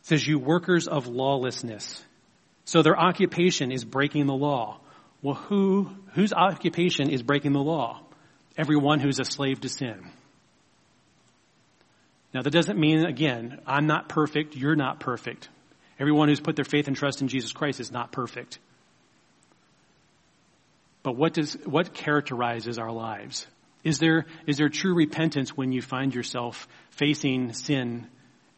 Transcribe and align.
It 0.00 0.06
says, 0.08 0.26
you 0.26 0.38
workers 0.38 0.86
of 0.86 1.06
lawlessness. 1.06 2.02
So 2.66 2.82
their 2.82 2.98
occupation 2.98 3.72
is 3.72 3.84
breaking 3.84 4.26
the 4.26 4.34
law. 4.34 4.78
Well, 5.22 5.34
who, 5.34 5.90
whose 6.12 6.32
occupation 6.32 7.10
is 7.10 7.22
breaking 7.22 7.52
the 7.52 7.62
law? 7.62 8.02
Everyone 8.56 9.00
who's 9.00 9.18
a 9.18 9.24
slave 9.24 9.60
to 9.62 9.68
sin. 9.68 10.10
Now 12.32 12.42
that 12.42 12.50
doesn't 12.50 12.78
mean, 12.78 13.06
again, 13.06 13.60
I'm 13.66 13.86
not 13.86 14.08
perfect, 14.08 14.54
you're 14.54 14.76
not 14.76 15.00
perfect. 15.00 15.48
Everyone 15.98 16.28
who's 16.28 16.40
put 16.40 16.56
their 16.56 16.64
faith 16.64 16.88
and 16.88 16.96
trust 16.96 17.22
in 17.22 17.28
Jesus 17.28 17.52
Christ 17.52 17.80
is 17.80 17.90
not 17.90 18.12
perfect. 18.12 18.58
But 21.04 21.16
what 21.16 21.34
does, 21.34 21.52
what 21.66 21.92
characterizes 21.92 22.78
our 22.78 22.90
lives? 22.90 23.46
Is 23.84 23.98
there, 23.98 24.24
is 24.46 24.56
there 24.56 24.70
true 24.70 24.94
repentance 24.94 25.56
when 25.56 25.70
you 25.70 25.82
find 25.82 26.12
yourself 26.12 26.66
facing 26.90 27.52
sin 27.52 28.08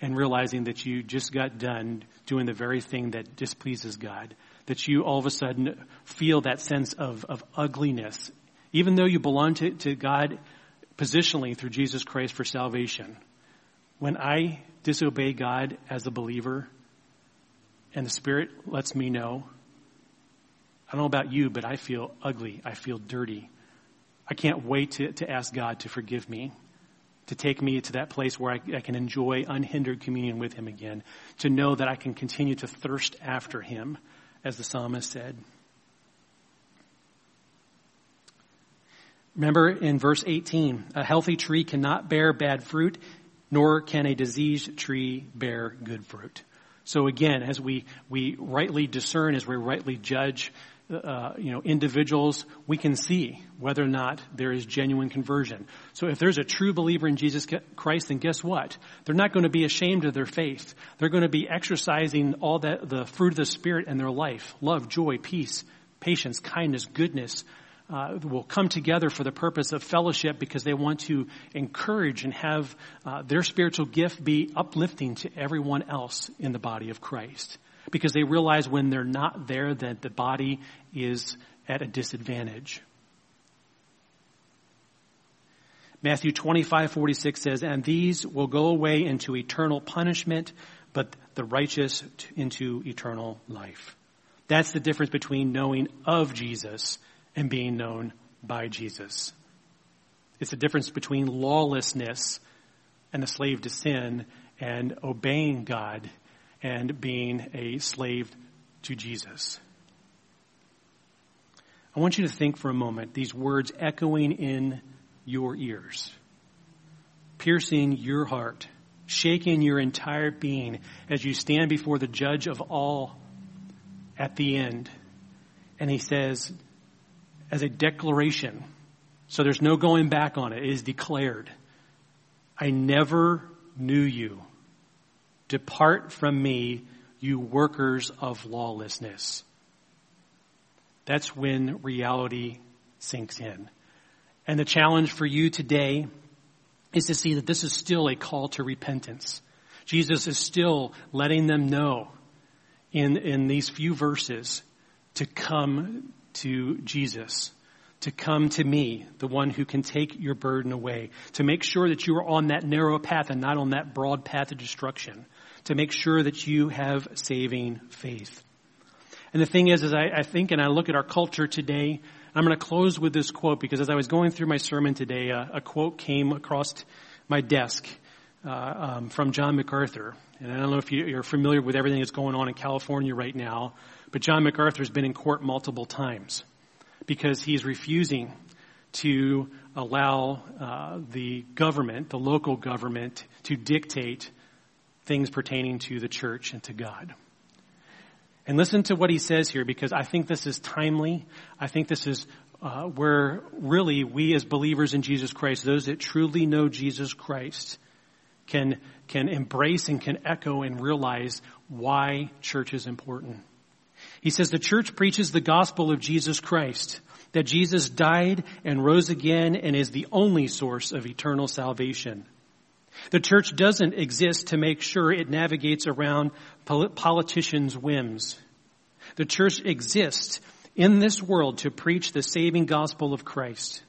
and 0.01 0.17
realizing 0.17 0.65
that 0.65 0.87
you 0.87 1.03
just 1.03 1.33
got 1.33 1.59
done 1.59 2.05
doing 2.25 2.47
the 2.47 2.55
very 2.55 2.81
thing 2.81 3.11
that 3.11 3.35
displeases 3.35 3.97
God? 3.97 4.37
That 4.67 4.87
you 4.87 5.03
all 5.03 5.19
of 5.19 5.27
a 5.27 5.31
sudden 5.31 5.85
feel 6.05 6.43
that 6.43 6.61
sense 6.61 6.93
of, 6.93 7.25
of 7.25 7.43
ugliness, 7.57 8.31
even 8.73 8.95
though 8.95 9.07
you 9.07 9.19
belong 9.19 9.55
to, 9.55 9.73
to 9.73 9.97
God 9.97 10.39
positionally 10.97 11.57
through 11.57 11.71
Jesus 11.71 12.05
Christ 12.05 12.33
for 12.33 12.45
salvation. 12.45 13.17
When 13.99 14.17
I 14.17 14.63
disobey 14.85 15.33
God 15.33 15.79
as 15.91 16.07
a 16.07 16.13
believer 16.13 16.69
and 17.93 18.07
the 18.07 18.11
Spirit 18.11 18.51
lets 18.67 18.95
me 18.95 19.11
know, 19.11 19.45
don't 20.97 21.03
know 21.03 21.19
about 21.19 21.31
you, 21.31 21.51
but 21.51 21.65
I 21.65 21.77
feel 21.77 22.15
ugly. 22.23 22.63
I 22.65 22.73
feel 22.73 22.97
dirty. 22.97 23.51
I 24.27 24.33
can't 24.33 24.65
wait 24.65 24.93
to, 24.93 25.13
to 25.13 25.31
ask 25.31 25.53
God 25.53 25.81
to 25.81 25.91
forgive 25.91 26.29
me, 26.29 26.53
to 27.27 27.35
take 27.35 27.61
me 27.61 27.81
to 27.83 27.93
that 27.93 28.09
place 28.09 28.41
where 28.41 28.53
I, 28.53 28.61
I 28.75 28.81
can 28.81 28.95
enjoy 28.95 29.45
unhindered 29.47 30.01
communion 30.01 30.39
with 30.39 30.55
Him 30.55 30.69
again, 30.69 31.03
to 31.41 31.51
know 31.51 31.75
that 31.75 31.87
I 31.87 31.97
can 31.97 32.15
continue 32.15 32.55
to 32.57 32.67
thirst 32.67 33.15
after 33.23 33.61
Him, 33.61 33.99
as 34.43 34.57
the 34.57 34.65
psalmist 34.65 35.11
said. 35.11 35.37
Remember 39.35 39.69
in 39.69 39.99
verse 39.99 40.25
18, 40.27 40.85
a 40.95 41.05
healthy 41.05 41.37
tree 41.37 41.65
cannot 41.65 42.09
bear 42.09 42.33
bad 42.33 42.65
fruit, 42.65 42.97
nor 43.51 43.83
can 43.83 44.07
a 44.07 44.15
diseased 44.15 44.79
tree 44.79 45.27
bear 45.35 45.77
good 45.85 46.07
fruit. 46.07 46.43
So 46.85 47.07
again, 47.07 47.43
as 47.43 47.61
we, 47.61 47.85
we 48.09 48.37
rightly 48.39 48.87
discern, 48.87 49.35
as 49.35 49.47
we 49.47 49.57
rightly 49.57 49.97
judge 49.97 50.53
uh, 50.89 51.33
you 51.37 51.51
know, 51.51 51.61
individuals, 51.63 52.47
we 52.67 52.77
can 52.77 52.95
see 52.95 53.43
whether 53.59 53.83
or 53.83 53.89
not 53.89 54.21
there 54.35 54.53
is 54.53 54.65
genuine 54.65 55.09
conversion. 55.09 55.67
So 55.95 56.07
if 56.07 56.19
there's 56.19 56.39
a 56.39 56.45
true 56.45 56.73
believer 56.73 57.09
in 57.09 57.17
Jesus 57.17 57.47
Christ, 57.75 58.09
then 58.09 58.19
guess 58.19 58.45
what? 58.45 58.77
They're 59.05 59.15
not 59.15 59.33
going 59.33 59.43
to 59.43 59.51
be 59.51 59.65
ashamed 59.65 60.05
of 60.05 60.15
their 60.15 60.27
faith. 60.27 60.75
They're 60.99 61.09
going 61.09 61.25
to 61.25 61.29
be 61.29 61.49
exercising 61.49 62.35
all 62.35 62.61
that, 62.61 62.89
the 62.89 63.05
fruit 63.05 63.33
of 63.33 63.37
the 63.37 63.47
Spirit 63.47 63.89
in 63.89 63.97
their 63.97 64.11
life. 64.11 64.55
Love, 64.61 64.89
joy, 64.89 65.19
peace, 65.19 65.65
patience, 65.99 66.39
kindness, 66.39 66.87
goodness, 66.87 67.45
uh, 67.91 68.19
will 68.23 68.45
come 68.45 68.69
together 68.69 69.11
for 69.11 69.25
the 69.25 69.33
purpose 69.33 69.73
of 69.73 69.83
fellowship 69.83 70.39
because 70.39 70.63
they 70.63 70.75
want 70.75 71.01
to 71.01 71.27
encourage 71.55 72.25
and 72.25 72.33
have 72.35 72.77
uh, 73.05 73.23
their 73.23 73.43
spiritual 73.43 73.87
gift 73.87 74.23
be 74.23 74.53
uplifting 74.55 75.15
to 75.17 75.31
everyone 75.37 75.85
else 75.89 76.31
in 76.39 76.53
the 76.53 76.59
body 76.59 76.91
of 76.91 77.01
Christ 77.01 77.59
because 77.91 78.13
they 78.13 78.23
realize 78.23 78.69
when 78.69 78.91
they're 78.91 79.05
not 79.05 79.47
there 79.47 79.75
that 79.75 80.03
the 80.03 80.11
body 80.11 80.61
is 80.95 81.37
at 81.69 81.83
a 81.83 81.87
disadvantage. 81.87 82.83
Matthew 86.03 86.31
25, 86.31 86.93
46 86.93 87.41
says, 87.41 87.63
And 87.63 87.83
these 87.83 88.27
will 88.27 88.47
go 88.47 88.67
away 88.67 89.05
into 89.05 89.35
eternal 89.35 89.81
punishment, 89.81 90.53
but 90.93 91.15
the 91.35 91.45
righteous 91.45 92.03
into 92.37 92.83
eternal 92.87 93.41
life. 93.49 93.97
That's 94.49 94.73
the 94.73 94.81
difference 94.81 95.11
between 95.11 95.53
knowing 95.53 95.89
of 96.05 96.33
Jesus 96.33 96.99
and 97.35 97.51
being 97.51 97.77
known 97.77 98.13
by 98.43 98.69
Jesus. 98.69 99.33
It's 100.39 100.51
the 100.51 100.57
difference 100.57 100.91
between 100.91 101.27
lawlessness 101.27 102.41
and 103.13 103.25
a 103.25 103.27
slave 103.27 103.63
to 103.63 103.71
sin 103.71 104.27
and 104.61 104.99
obeying 105.03 105.65
God 105.65 106.09
and 106.63 107.01
being 107.01 107.51
a 107.55 107.79
slave 107.79 108.31
to 108.83 108.95
Jesus. 108.95 109.61
I 111.95 112.01
want 112.01 112.19
you 112.19 112.27
to 112.27 112.33
think 112.33 112.59
for 112.59 112.71
a 112.71 112.75
moment, 112.75 113.15
these 113.15 113.33
words 113.33 113.73
echoing 113.79 114.33
in 114.33 114.83
your 115.25 115.57
ears, 115.57 116.13
piercing 117.39 117.93
your 117.93 118.27
heart, 118.27 118.69
shaking 119.07 119.63
your 119.63 119.79
entire 119.79 120.31
being 120.31 120.81
as 121.09 121.25
you 121.25 121.33
stand 121.33 121.69
before 121.69 121.99
the 121.99 122.07
judge 122.07 122.49
of 122.49 122.61
all 122.61 123.17
at 124.19 124.37
the 124.37 124.57
end. 124.57 124.91
And 125.81 125.91
he 125.91 125.99
says, 125.99 126.53
as 127.51 127.63
a 127.63 127.69
declaration, 127.69 128.65
so 129.29 129.43
there's 129.43 129.63
no 129.63 129.77
going 129.77 130.09
back 130.09 130.37
on 130.37 130.53
it, 130.53 130.63
it 130.63 130.69
is 130.69 130.83
declared, 130.83 131.51
I 132.59 132.71
never 132.71 133.43
knew 133.77 134.01
you. 134.01 134.43
Depart 135.49 136.13
from 136.13 136.43
me, 136.43 136.83
you 137.21 137.39
workers 137.39 138.11
of 138.21 138.45
lawlessness. 138.47 139.45
That's 141.05 141.37
when 141.37 141.83
reality 141.83 142.59
sinks 142.99 143.41
in. 143.41 143.71
And 144.47 144.59
the 144.59 144.65
challenge 144.65 145.13
for 145.13 145.27
you 145.27 145.51
today 145.51 146.07
is 146.93 147.07
to 147.07 147.15
see 147.15 147.35
that 147.35 147.47
this 147.47 147.65
is 147.65 147.73
still 147.73 148.09
a 148.09 148.17
call 148.17 148.49
to 148.49 148.63
repentance. 148.63 149.41
Jesus 149.85 150.27
is 150.27 150.39
still 150.39 150.93
letting 151.13 151.47
them 151.47 151.69
know 151.69 152.09
in, 152.93 153.17
in 153.17 153.47
these 153.47 153.69
few 153.69 153.95
verses 153.95 154.63
to 155.15 155.27
come 155.27 156.13
to 156.35 156.79
Jesus, 156.79 157.53
to 158.01 158.11
come 158.11 158.49
to 158.51 158.65
me, 158.65 159.07
the 159.19 159.29
one 159.29 159.51
who 159.51 159.65
can 159.65 159.83
take 159.83 160.19
your 160.19 160.35
burden 160.35 160.73
away, 160.73 161.11
to 161.35 161.45
make 161.45 161.63
sure 161.63 161.89
that 161.89 162.07
you 162.07 162.17
are 162.17 162.25
on 162.25 162.49
that 162.49 162.65
narrow 162.65 162.99
path 162.99 163.31
and 163.31 163.41
not 163.41 163.59
on 163.59 163.71
that 163.71 163.95
broad 163.95 164.25
path 164.25 164.51
of 164.51 164.59
destruction 164.59 165.25
to 165.67 165.75
make 165.75 165.93
sure 165.93 166.23
that 166.23 166.47
you 166.47 166.69
have 166.69 167.07
saving 167.15 167.81
faith. 167.91 168.43
And 169.33 169.43
the 169.43 169.47
thing 169.47 169.69
is, 169.69 169.83
is 169.83 169.93
I, 169.93 170.09
I 170.15 170.23
think 170.23 170.51
and 170.51 170.61
I 170.61 170.69
look 170.69 170.89
at 170.89 170.95
our 170.95 171.03
culture 171.03 171.47
today, 171.47 172.01
I'm 172.35 172.45
going 172.45 172.59
to 172.59 172.65
close 172.65 172.99
with 172.99 173.13
this 173.13 173.31
quote 173.31 173.61
because 173.61 173.81
as 173.81 173.91
I 173.91 173.95
was 173.95 174.07
going 174.07 174.31
through 174.31 174.47
my 174.47 174.57
sermon 174.57 174.95
today, 174.95 175.31
a, 175.31 175.51
a 175.55 175.61
quote 175.61 175.99
came 175.99 176.33
across 176.33 176.75
my 177.29 177.41
desk 177.41 177.87
uh, 178.45 178.51
um, 178.51 179.09
from 179.09 179.33
John 179.33 179.57
MacArthur. 179.57 180.15
And 180.39 180.53
I 180.53 180.57
don't 180.57 180.71
know 180.71 180.79
if 180.79 180.93
you're 180.93 181.23
familiar 181.23 181.63
with 181.63 181.77
everything 181.77 182.01
that's 182.01 182.11
going 182.11 182.35
on 182.35 182.49
in 182.49 182.55
California 182.55 183.15
right 183.15 183.35
now, 183.35 183.75
but 184.13 184.23
John 184.23 184.45
MacArthur 184.45 184.79
has 184.79 184.91
been 184.91 185.05
in 185.05 185.15
court 185.15 185.43
multiple 185.43 185.87
times 185.87 186.45
because 187.07 187.43
he's 187.43 187.65
refusing 187.65 188.33
to 188.93 189.49
allow 189.75 190.43
uh, 190.61 190.99
the 191.11 191.43
government, 191.55 192.11
the 192.11 192.19
local 192.19 192.57
government, 192.57 193.25
to 193.45 193.57
dictate 193.57 194.31
things 195.07 195.31
pertaining 195.31 195.79
to 195.79 195.99
the 195.99 196.09
church 196.09 196.53
and 196.53 196.63
to 196.65 196.73
God. 196.73 197.15
And 198.47 198.57
listen 198.57 198.85
to 198.85 198.95
what 198.95 199.11
he 199.11 199.19
says 199.19 199.49
here 199.49 199.65
because 199.65 199.93
I 199.93 200.03
think 200.03 200.29
this 200.29 200.47
is 200.47 200.59
timely. 200.61 201.27
I 201.59 201.67
think 201.67 201.89
this 201.89 202.07
is 202.07 202.27
uh, 202.63 202.85
where 202.85 203.43
really 203.53 204.05
we 204.05 204.35
as 204.35 204.45
believers 204.45 204.95
in 204.95 205.03
Jesus 205.03 205.33
Christ, 205.33 205.65
those 205.65 205.87
that 205.87 205.99
truly 205.99 206.47
know 206.47 206.69
Jesus 206.69 207.13
Christ, 207.13 207.79
can, 208.47 208.81
can 209.09 209.29
embrace 209.29 209.89
and 209.89 210.01
can 210.01 210.19
echo 210.25 210.63
and 210.63 210.81
realize 210.81 211.43
why 211.69 212.31
church 212.41 212.73
is 212.73 212.87
important. 212.87 213.39
He 214.21 214.31
says 214.31 214.51
the 214.51 214.59
church 214.59 214.95
preaches 214.95 215.33
the 215.33 215.41
gospel 215.41 215.91
of 215.91 216.01
Jesus 216.01 216.39
Christ, 216.39 217.01
that 217.33 217.45
Jesus 217.45 217.89
died 217.89 218.45
and 218.65 218.85
rose 218.85 219.11
again 219.11 219.57
and 219.57 219.75
is 219.75 219.91
the 219.91 220.07
only 220.13 220.47
source 220.47 220.93
of 220.93 221.07
eternal 221.07 221.49
salvation. 221.49 222.25
The 223.11 223.21
church 223.21 223.55
doesn't 223.55 223.95
exist 223.95 224.49
to 224.49 224.57
make 224.57 224.81
sure 224.81 225.13
it 225.13 225.31
navigates 225.31 225.87
around 225.87 226.31
politicians' 226.65 227.77
whims. 227.77 228.39
The 229.17 229.25
church 229.25 229.61
exists 229.65 230.41
in 230.75 230.99
this 230.99 231.23
world 231.23 231.59
to 231.59 231.71
preach 231.71 232.13
the 232.13 232.23
saving 232.23 232.67
gospel 232.67 233.15
of 233.15 233.25
Christ. 233.25 233.83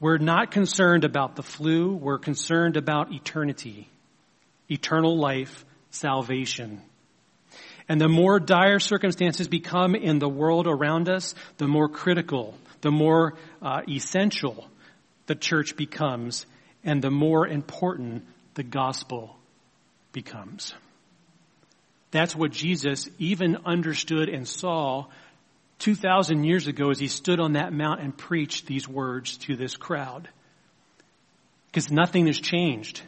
We're 0.00 0.18
not 0.18 0.50
concerned 0.50 1.04
about 1.04 1.36
the 1.36 1.42
flu. 1.42 1.94
We're 1.94 2.18
concerned 2.18 2.76
about 2.76 3.12
eternity, 3.12 3.88
eternal 4.68 5.16
life, 5.16 5.64
salvation. 5.90 6.80
And 7.88 8.00
the 8.00 8.08
more 8.08 8.40
dire 8.40 8.78
circumstances 8.78 9.48
become 9.48 9.94
in 9.94 10.18
the 10.18 10.28
world 10.28 10.66
around 10.66 11.08
us, 11.08 11.34
the 11.58 11.68
more 11.68 11.88
critical, 11.88 12.54
the 12.80 12.90
more 12.90 13.34
uh, 13.60 13.82
essential 13.88 14.68
the 15.26 15.34
church 15.34 15.76
becomes, 15.76 16.46
and 16.84 17.02
the 17.02 17.10
more 17.10 17.46
important 17.46 18.24
the 18.54 18.62
gospel 18.62 19.36
becomes. 20.12 20.74
That's 22.10 22.34
what 22.34 22.50
Jesus 22.50 23.08
even 23.18 23.58
understood 23.64 24.28
and 24.28 24.46
saw 24.46 25.06
2,000 25.78 26.44
years 26.44 26.66
ago 26.66 26.90
as 26.90 26.98
he 26.98 27.06
stood 27.08 27.40
on 27.40 27.54
that 27.54 27.72
mount 27.72 28.00
and 28.00 28.16
preached 28.16 28.66
these 28.66 28.88
words 28.88 29.36
to 29.38 29.56
this 29.56 29.76
crowd. 29.76 30.28
Because 31.66 31.90
nothing 31.90 32.26
has 32.26 32.38
changed. 32.38 33.02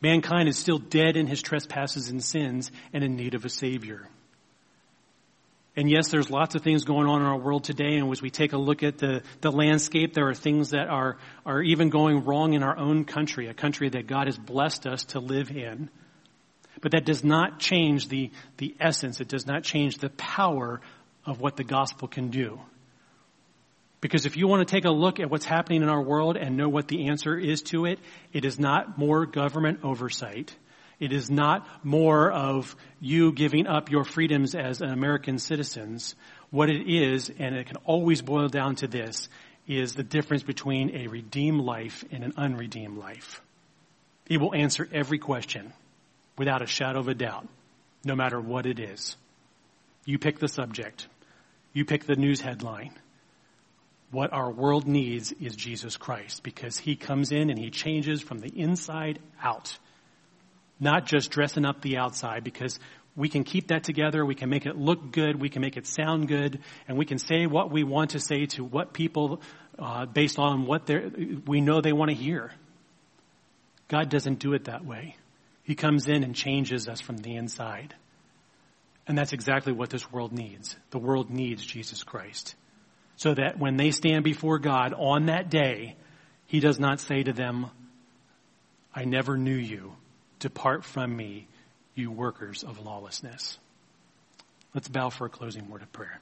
Mankind 0.00 0.48
is 0.48 0.58
still 0.58 0.78
dead 0.78 1.16
in 1.16 1.26
his 1.26 1.40
trespasses 1.40 2.08
and 2.08 2.22
sins 2.22 2.70
and 2.92 3.04
in 3.04 3.16
need 3.16 3.34
of 3.34 3.44
a 3.44 3.48
Savior. 3.48 4.08
And 5.76 5.90
yes, 5.90 6.08
there's 6.08 6.30
lots 6.30 6.54
of 6.54 6.62
things 6.62 6.84
going 6.84 7.08
on 7.08 7.20
in 7.20 7.26
our 7.26 7.36
world 7.36 7.64
today, 7.64 7.96
and 7.96 8.10
as 8.10 8.22
we 8.22 8.30
take 8.30 8.52
a 8.52 8.58
look 8.58 8.84
at 8.84 8.98
the, 8.98 9.22
the 9.40 9.50
landscape, 9.50 10.14
there 10.14 10.28
are 10.28 10.34
things 10.34 10.70
that 10.70 10.86
are, 10.88 11.18
are 11.44 11.60
even 11.62 11.90
going 11.90 12.24
wrong 12.24 12.52
in 12.52 12.62
our 12.62 12.76
own 12.78 13.04
country, 13.04 13.48
a 13.48 13.54
country 13.54 13.88
that 13.88 14.06
God 14.06 14.28
has 14.28 14.38
blessed 14.38 14.86
us 14.86 15.04
to 15.06 15.18
live 15.18 15.50
in. 15.50 15.90
But 16.80 16.92
that 16.92 17.04
does 17.04 17.24
not 17.24 17.58
change 17.58 18.08
the, 18.08 18.30
the 18.58 18.76
essence, 18.78 19.20
it 19.20 19.28
does 19.28 19.46
not 19.46 19.64
change 19.64 19.98
the 19.98 20.10
power 20.10 20.80
of 21.26 21.40
what 21.40 21.56
the 21.56 21.64
gospel 21.64 22.06
can 22.06 22.28
do. 22.28 22.60
Because 24.00 24.26
if 24.26 24.36
you 24.36 24.46
want 24.46 24.68
to 24.68 24.70
take 24.70 24.84
a 24.84 24.90
look 24.90 25.18
at 25.18 25.30
what's 25.30 25.46
happening 25.46 25.82
in 25.82 25.88
our 25.88 26.02
world 26.02 26.36
and 26.36 26.56
know 26.56 26.68
what 26.68 26.88
the 26.88 27.08
answer 27.08 27.36
is 27.38 27.62
to 27.62 27.86
it, 27.86 27.98
it 28.32 28.44
is 28.44 28.60
not 28.60 28.98
more 28.98 29.24
government 29.24 29.80
oversight. 29.82 30.54
It 31.00 31.12
is 31.12 31.30
not 31.30 31.66
more 31.84 32.30
of 32.30 32.76
you 33.00 33.32
giving 33.32 33.66
up 33.66 33.90
your 33.90 34.04
freedoms 34.04 34.54
as 34.54 34.80
an 34.80 34.90
American 34.90 35.38
citizens. 35.38 36.14
What 36.50 36.70
it 36.70 36.88
is, 36.88 37.30
and 37.38 37.54
it 37.56 37.66
can 37.66 37.78
always 37.78 38.22
boil 38.22 38.48
down 38.48 38.76
to 38.76 38.86
this, 38.86 39.28
is 39.66 39.94
the 39.94 40.04
difference 40.04 40.42
between 40.42 40.94
a 40.94 41.08
redeemed 41.08 41.60
life 41.60 42.04
and 42.12 42.22
an 42.22 42.34
unredeemed 42.36 42.98
life. 42.98 43.40
It 44.26 44.40
will 44.40 44.54
answer 44.54 44.88
every 44.92 45.18
question 45.18 45.72
without 46.38 46.62
a 46.62 46.66
shadow 46.66 47.00
of 47.00 47.08
a 47.08 47.14
doubt, 47.14 47.48
no 48.04 48.14
matter 48.14 48.40
what 48.40 48.66
it 48.66 48.78
is. 48.78 49.16
You 50.04 50.18
pick 50.18 50.38
the 50.38 50.48
subject. 50.48 51.06
You 51.72 51.84
pick 51.84 52.04
the 52.04 52.16
news 52.16 52.40
headline. 52.40 52.92
What 54.10 54.32
our 54.32 54.50
world 54.50 54.86
needs 54.86 55.32
is 55.32 55.56
Jesus 55.56 55.96
Christ 55.96 56.42
because 56.42 56.78
he 56.78 56.94
comes 56.94 57.32
in 57.32 57.50
and 57.50 57.58
he 57.58 57.70
changes 57.70 58.20
from 58.22 58.38
the 58.38 58.48
inside 58.48 59.18
out. 59.42 59.76
Not 60.80 61.06
just 61.06 61.30
dressing 61.30 61.64
up 61.64 61.80
the 61.80 61.98
outside 61.98 62.44
because 62.44 62.78
we 63.16 63.28
can 63.28 63.44
keep 63.44 63.68
that 63.68 63.84
together, 63.84 64.24
we 64.24 64.34
can 64.34 64.50
make 64.50 64.66
it 64.66 64.76
look 64.76 65.12
good, 65.12 65.40
we 65.40 65.48
can 65.48 65.62
make 65.62 65.76
it 65.76 65.86
sound 65.86 66.26
good, 66.26 66.60
and 66.88 66.98
we 66.98 67.04
can 67.04 67.18
say 67.18 67.46
what 67.46 67.70
we 67.70 67.84
want 67.84 68.10
to 68.10 68.18
say 68.18 68.46
to 68.46 68.64
what 68.64 68.92
people, 68.92 69.40
uh, 69.78 70.06
based 70.06 70.38
on 70.38 70.66
what 70.66 70.90
we 71.46 71.60
know 71.60 71.80
they 71.80 71.92
want 71.92 72.10
to 72.10 72.16
hear. 72.16 72.52
God 73.88 74.08
doesn't 74.08 74.40
do 74.40 74.54
it 74.54 74.64
that 74.64 74.84
way. 74.84 75.16
He 75.62 75.74
comes 75.74 76.08
in 76.08 76.24
and 76.24 76.34
changes 76.34 76.88
us 76.88 77.00
from 77.00 77.18
the 77.18 77.36
inside. 77.36 77.94
And 79.06 79.16
that's 79.16 79.32
exactly 79.32 79.72
what 79.72 79.90
this 79.90 80.10
world 80.10 80.32
needs. 80.32 80.76
The 80.90 80.98
world 80.98 81.30
needs 81.30 81.64
Jesus 81.64 82.02
Christ. 82.02 82.54
So 83.16 83.34
that 83.34 83.58
when 83.58 83.76
they 83.76 83.90
stand 83.90 84.24
before 84.24 84.58
God 84.58 84.92
on 84.92 85.26
that 85.26 85.50
day, 85.50 85.96
He 86.46 86.58
does 86.58 86.80
not 86.80 87.00
say 87.00 87.22
to 87.22 87.32
them, 87.32 87.70
I 88.94 89.04
never 89.04 89.36
knew 89.36 89.54
you. 89.54 89.92
Depart 90.44 90.84
from 90.84 91.16
me, 91.16 91.46
you 91.94 92.10
workers 92.10 92.64
of 92.64 92.84
lawlessness. 92.84 93.56
Let's 94.74 94.88
bow 94.88 95.08
for 95.08 95.24
a 95.24 95.30
closing 95.30 95.70
word 95.70 95.80
of 95.80 95.90
prayer. 95.90 96.20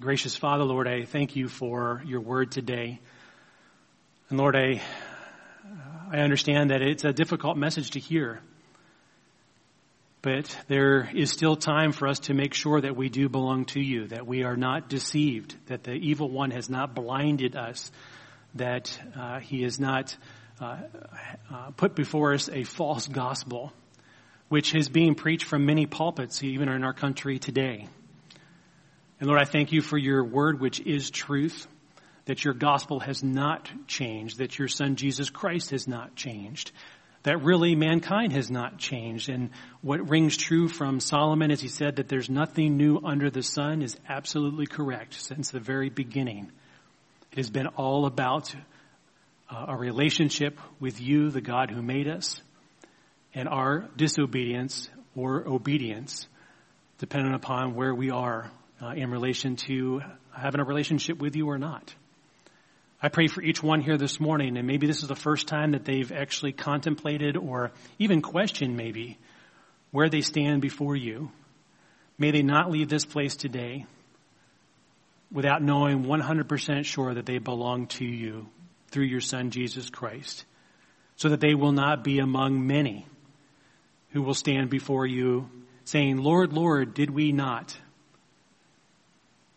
Gracious 0.00 0.34
Father, 0.34 0.64
Lord, 0.64 0.88
I 0.88 1.04
thank 1.04 1.36
you 1.36 1.46
for 1.46 2.02
your 2.04 2.18
word 2.18 2.50
today. 2.50 2.98
And 4.30 4.36
Lord, 4.36 4.56
I 4.56 4.82
I 6.10 6.18
understand 6.18 6.70
that 6.70 6.82
it's 6.82 7.04
a 7.04 7.12
difficult 7.12 7.56
message 7.56 7.92
to 7.92 8.00
hear. 8.00 8.40
But 10.20 10.56
there 10.66 11.08
is 11.14 11.30
still 11.30 11.54
time 11.54 11.92
for 11.92 12.08
us 12.08 12.18
to 12.20 12.34
make 12.34 12.52
sure 12.52 12.80
that 12.80 12.96
we 12.96 13.08
do 13.08 13.28
belong 13.28 13.66
to 13.66 13.80
you, 13.80 14.08
that 14.08 14.26
we 14.26 14.42
are 14.42 14.56
not 14.56 14.88
deceived, 14.88 15.54
that 15.66 15.84
the 15.84 15.92
evil 15.92 16.28
one 16.28 16.50
has 16.50 16.68
not 16.68 16.94
blinded 16.94 17.54
us, 17.54 17.92
that 18.56 18.98
uh, 19.16 19.38
he 19.38 19.62
has 19.62 19.78
not 19.78 20.16
uh, 20.60 20.78
uh, 21.52 21.70
put 21.76 21.94
before 21.94 22.34
us 22.34 22.48
a 22.48 22.64
false 22.64 23.06
gospel, 23.06 23.72
which 24.48 24.74
is 24.74 24.88
being 24.88 25.14
preached 25.14 25.44
from 25.44 25.66
many 25.66 25.86
pulpits, 25.86 26.42
even 26.42 26.68
in 26.68 26.82
our 26.82 26.94
country 26.94 27.38
today. 27.38 27.86
And 29.20 29.28
Lord, 29.28 29.40
I 29.40 29.44
thank 29.44 29.70
you 29.70 29.82
for 29.82 29.98
your 29.98 30.24
word, 30.24 30.60
which 30.60 30.80
is 30.80 31.10
truth 31.10 31.68
that 32.24 32.44
your 32.44 32.54
gospel 32.54 33.00
has 33.00 33.22
not 33.22 33.70
changed, 33.86 34.38
that 34.38 34.58
your 34.58 34.68
son 34.68 34.96
Jesus 34.96 35.30
Christ 35.30 35.70
has 35.70 35.88
not 35.88 36.14
changed, 36.14 36.72
that 37.24 37.42
really 37.42 37.74
mankind 37.74 38.32
has 38.32 38.50
not 38.50 38.78
changed. 38.78 39.28
And 39.28 39.50
what 39.82 40.08
rings 40.08 40.36
true 40.36 40.68
from 40.68 41.00
Solomon 41.00 41.50
as 41.50 41.60
he 41.60 41.68
said 41.68 41.96
that 41.96 42.08
there's 42.08 42.30
nothing 42.30 42.76
new 42.76 43.00
under 43.04 43.30
the 43.30 43.42
sun 43.42 43.82
is 43.82 43.96
absolutely 44.08 44.66
correct 44.66 45.14
since 45.14 45.50
the 45.50 45.60
very 45.60 45.90
beginning. 45.90 46.50
It 47.32 47.38
has 47.38 47.50
been 47.50 47.66
all 47.66 48.06
about 48.06 48.54
uh, 49.50 49.66
a 49.68 49.76
relationship 49.76 50.58
with 50.80 51.00
you, 51.00 51.30
the 51.30 51.40
God 51.40 51.70
who 51.70 51.82
made 51.82 52.08
us, 52.08 52.40
and 53.34 53.48
our 53.48 53.88
disobedience 53.96 54.88
or 55.16 55.46
obedience, 55.46 56.26
depending 56.98 57.34
upon 57.34 57.74
where 57.74 57.94
we 57.94 58.10
are 58.10 58.50
uh, 58.82 58.90
in 58.90 59.10
relation 59.10 59.56
to 59.56 60.00
having 60.32 60.60
a 60.60 60.64
relationship 60.64 61.18
with 61.18 61.34
you 61.34 61.48
or 61.48 61.58
not. 61.58 61.94
I 63.00 63.08
pray 63.08 63.28
for 63.28 63.42
each 63.42 63.62
one 63.62 63.80
here 63.80 63.96
this 63.96 64.18
morning, 64.18 64.56
and 64.56 64.66
maybe 64.66 64.88
this 64.88 65.02
is 65.02 65.08
the 65.08 65.14
first 65.14 65.46
time 65.46 65.70
that 65.70 65.84
they've 65.84 66.10
actually 66.10 66.52
contemplated 66.52 67.36
or 67.36 67.70
even 68.00 68.22
questioned 68.22 68.76
maybe 68.76 69.18
where 69.92 70.08
they 70.08 70.20
stand 70.20 70.62
before 70.62 70.96
you. 70.96 71.30
May 72.18 72.32
they 72.32 72.42
not 72.42 72.72
leave 72.72 72.88
this 72.88 73.04
place 73.04 73.36
today 73.36 73.86
without 75.30 75.62
knowing 75.62 76.06
100% 76.06 76.84
sure 76.84 77.14
that 77.14 77.24
they 77.24 77.38
belong 77.38 77.86
to 77.86 78.04
you 78.04 78.48
through 78.90 79.04
your 79.04 79.20
son 79.20 79.50
Jesus 79.50 79.90
Christ, 79.90 80.44
so 81.14 81.28
that 81.28 81.40
they 81.40 81.54
will 81.54 81.72
not 81.72 82.02
be 82.02 82.18
among 82.18 82.66
many 82.66 83.06
who 84.10 84.22
will 84.22 84.34
stand 84.34 84.70
before 84.70 85.06
you 85.06 85.48
saying, 85.84 86.16
Lord, 86.16 86.52
Lord, 86.52 86.94
did 86.94 87.10
we 87.10 87.30
not? 87.30 87.76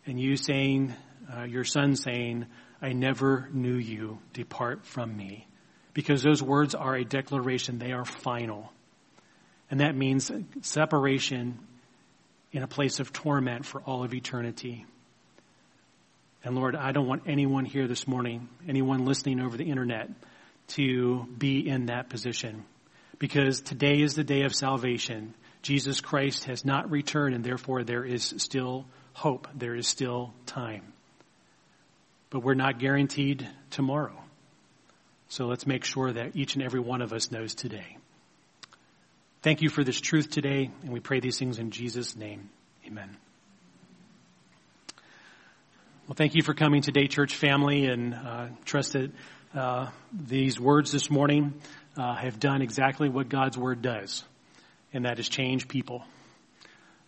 And 0.06 0.20
you 0.20 0.38
saying, 0.38 0.94
uh, 1.36 1.44
your 1.44 1.64
son 1.64 1.96
saying, 1.96 2.46
I 2.82 2.94
never 2.94 3.48
knew 3.54 3.76
you. 3.76 4.20
Depart 4.34 4.86
from 4.86 5.16
me. 5.16 5.48
Because 5.94 6.24
those 6.24 6.42
words 6.42 6.74
are 6.74 6.96
a 6.96 7.04
declaration. 7.04 7.78
They 7.78 7.92
are 7.92 8.06
final. 8.06 8.72
And 9.70 9.82
that 9.82 9.96
means 9.96 10.32
separation 10.62 11.60
in 12.52 12.64
a 12.64 12.68
place 12.68 13.00
of 13.00 13.14
torment 13.14 13.66
for 13.66 13.82
all 13.82 14.04
of 14.04 14.14
eternity. 14.14 14.86
And 16.44 16.56
Lord, 16.56 16.76
I 16.76 16.92
don't 16.92 17.08
want 17.08 17.24
anyone 17.28 17.66
here 17.66 17.88
this 17.88 18.08
morning, 18.08 18.50
anyone 18.68 19.06
listening 19.06 19.40
over 19.40 19.56
the 19.56 19.70
internet, 19.70 20.10
to 20.70 21.28
be 21.38 21.68
in 21.68 21.86
that 21.88 22.10
position. 22.10 22.66
Because 23.20 23.62
today 23.62 24.02
is 24.02 24.16
the 24.16 24.24
day 24.24 24.44
of 24.44 24.56
salvation. 24.56 25.36
Jesus 25.62 26.02
Christ 26.02 26.46
has 26.46 26.66
not 26.66 26.90
returned 26.90 27.36
and 27.36 27.44
therefore 27.44 27.84
there 27.84 28.04
is 28.04 28.34
still 28.38 28.86
hope. 29.14 29.48
There 29.54 29.76
is 29.76 29.88
still 29.88 30.34
time. 30.46 30.94
But 32.32 32.40
we're 32.40 32.56
not 32.56 32.80
guaranteed 32.80 33.48
tomorrow. 33.70 34.18
So 35.28 35.46
let's 35.46 35.68
make 35.68 35.86
sure 35.86 36.12
that 36.12 36.36
each 36.36 36.56
and 36.56 36.64
every 36.64 36.80
one 36.80 37.02
of 37.02 37.14
us 37.14 37.32
knows 37.32 37.54
today. 37.54 37.98
Thank 39.44 39.62
you 39.62 39.70
for 39.70 39.84
this 39.84 40.00
truth 40.00 40.30
today, 40.30 40.72
and 40.84 40.92
we 40.92 41.00
pray 41.00 41.20
these 41.20 41.38
things 41.38 41.60
in 41.60 41.72
Jesus' 41.72 42.16
name. 42.16 42.50
Amen. 42.88 43.16
Well, 46.08 46.16
thank 46.16 46.36
you 46.36 46.44
for 46.44 46.54
coming 46.54 46.82
today, 46.82 47.08
church 47.08 47.36
family, 47.36 47.86
and 47.86 48.14
uh, 48.14 48.48
trust 48.66 48.94
that 48.94 49.12
uh, 49.56 49.90
these 50.12 50.60
words 50.60 50.92
this 50.92 51.10
morning 51.10 51.54
uh, 51.98 52.16
have 52.16 52.40
done 52.40 52.62
exactly 52.62 53.10
what 53.10 53.30
God's 53.30 53.58
word 53.58 53.82
does, 53.82 54.24
and 54.94 55.06
that 55.06 55.20
is 55.20 55.30
change 55.30 55.68
people. 55.68 56.04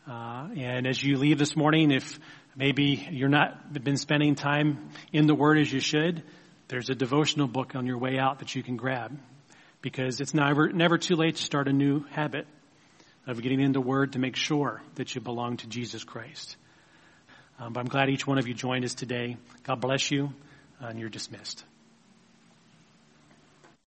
Uh, 0.08 0.50
and 0.58 0.88
as 0.88 1.02
you 1.02 1.18
leave 1.18 1.38
this 1.38 1.56
morning, 1.56 1.92
if 1.92 2.20
maybe 2.56 3.08
you're 3.12 3.30
not 3.30 3.74
been 3.84 3.98
spending 3.98 4.36
time 4.36 4.90
in 5.12 5.28
the 5.28 5.36
Word 5.36 5.58
as 5.58 5.72
you 5.72 5.80
should, 5.80 6.24
there's 6.68 6.90
a 6.90 6.96
devotional 6.96 7.48
book 7.48 7.76
on 7.76 7.86
your 7.86 7.98
way 7.98 8.18
out 8.18 8.40
that 8.40 8.56
you 8.56 8.64
can 8.64 8.78
grab 8.78 9.18
because 9.82 10.22
it's 10.22 10.34
never, 10.34 10.72
never 10.72 10.98
too 10.98 11.16
late 11.16 11.36
to 11.36 11.44
start 11.44 11.68
a 11.68 11.74
new 11.74 12.04
habit 12.12 12.48
of 13.28 13.42
getting 13.42 13.62
into 13.62 13.82
Word 13.82 14.14
to 14.14 14.20
make 14.20 14.36
sure 14.36 14.82
that 14.96 15.14
you 15.14 15.22
belong 15.22 15.58
to 15.58 15.68
Jesus 15.68 16.04
Christ. 16.04 16.56
Um, 17.60 17.74
but 17.74 17.82
I'm 17.82 17.88
glad 17.88 18.10
each 18.10 18.26
one 18.26 18.38
of 18.38 18.48
you 18.48 18.54
joined 18.54 18.86
us 18.86 18.96
today. 18.96 19.38
God 19.64 19.80
bless 19.80 20.10
you, 20.12 20.34
and 20.80 21.00
you're 21.00 21.10
dismissed. 21.10 21.64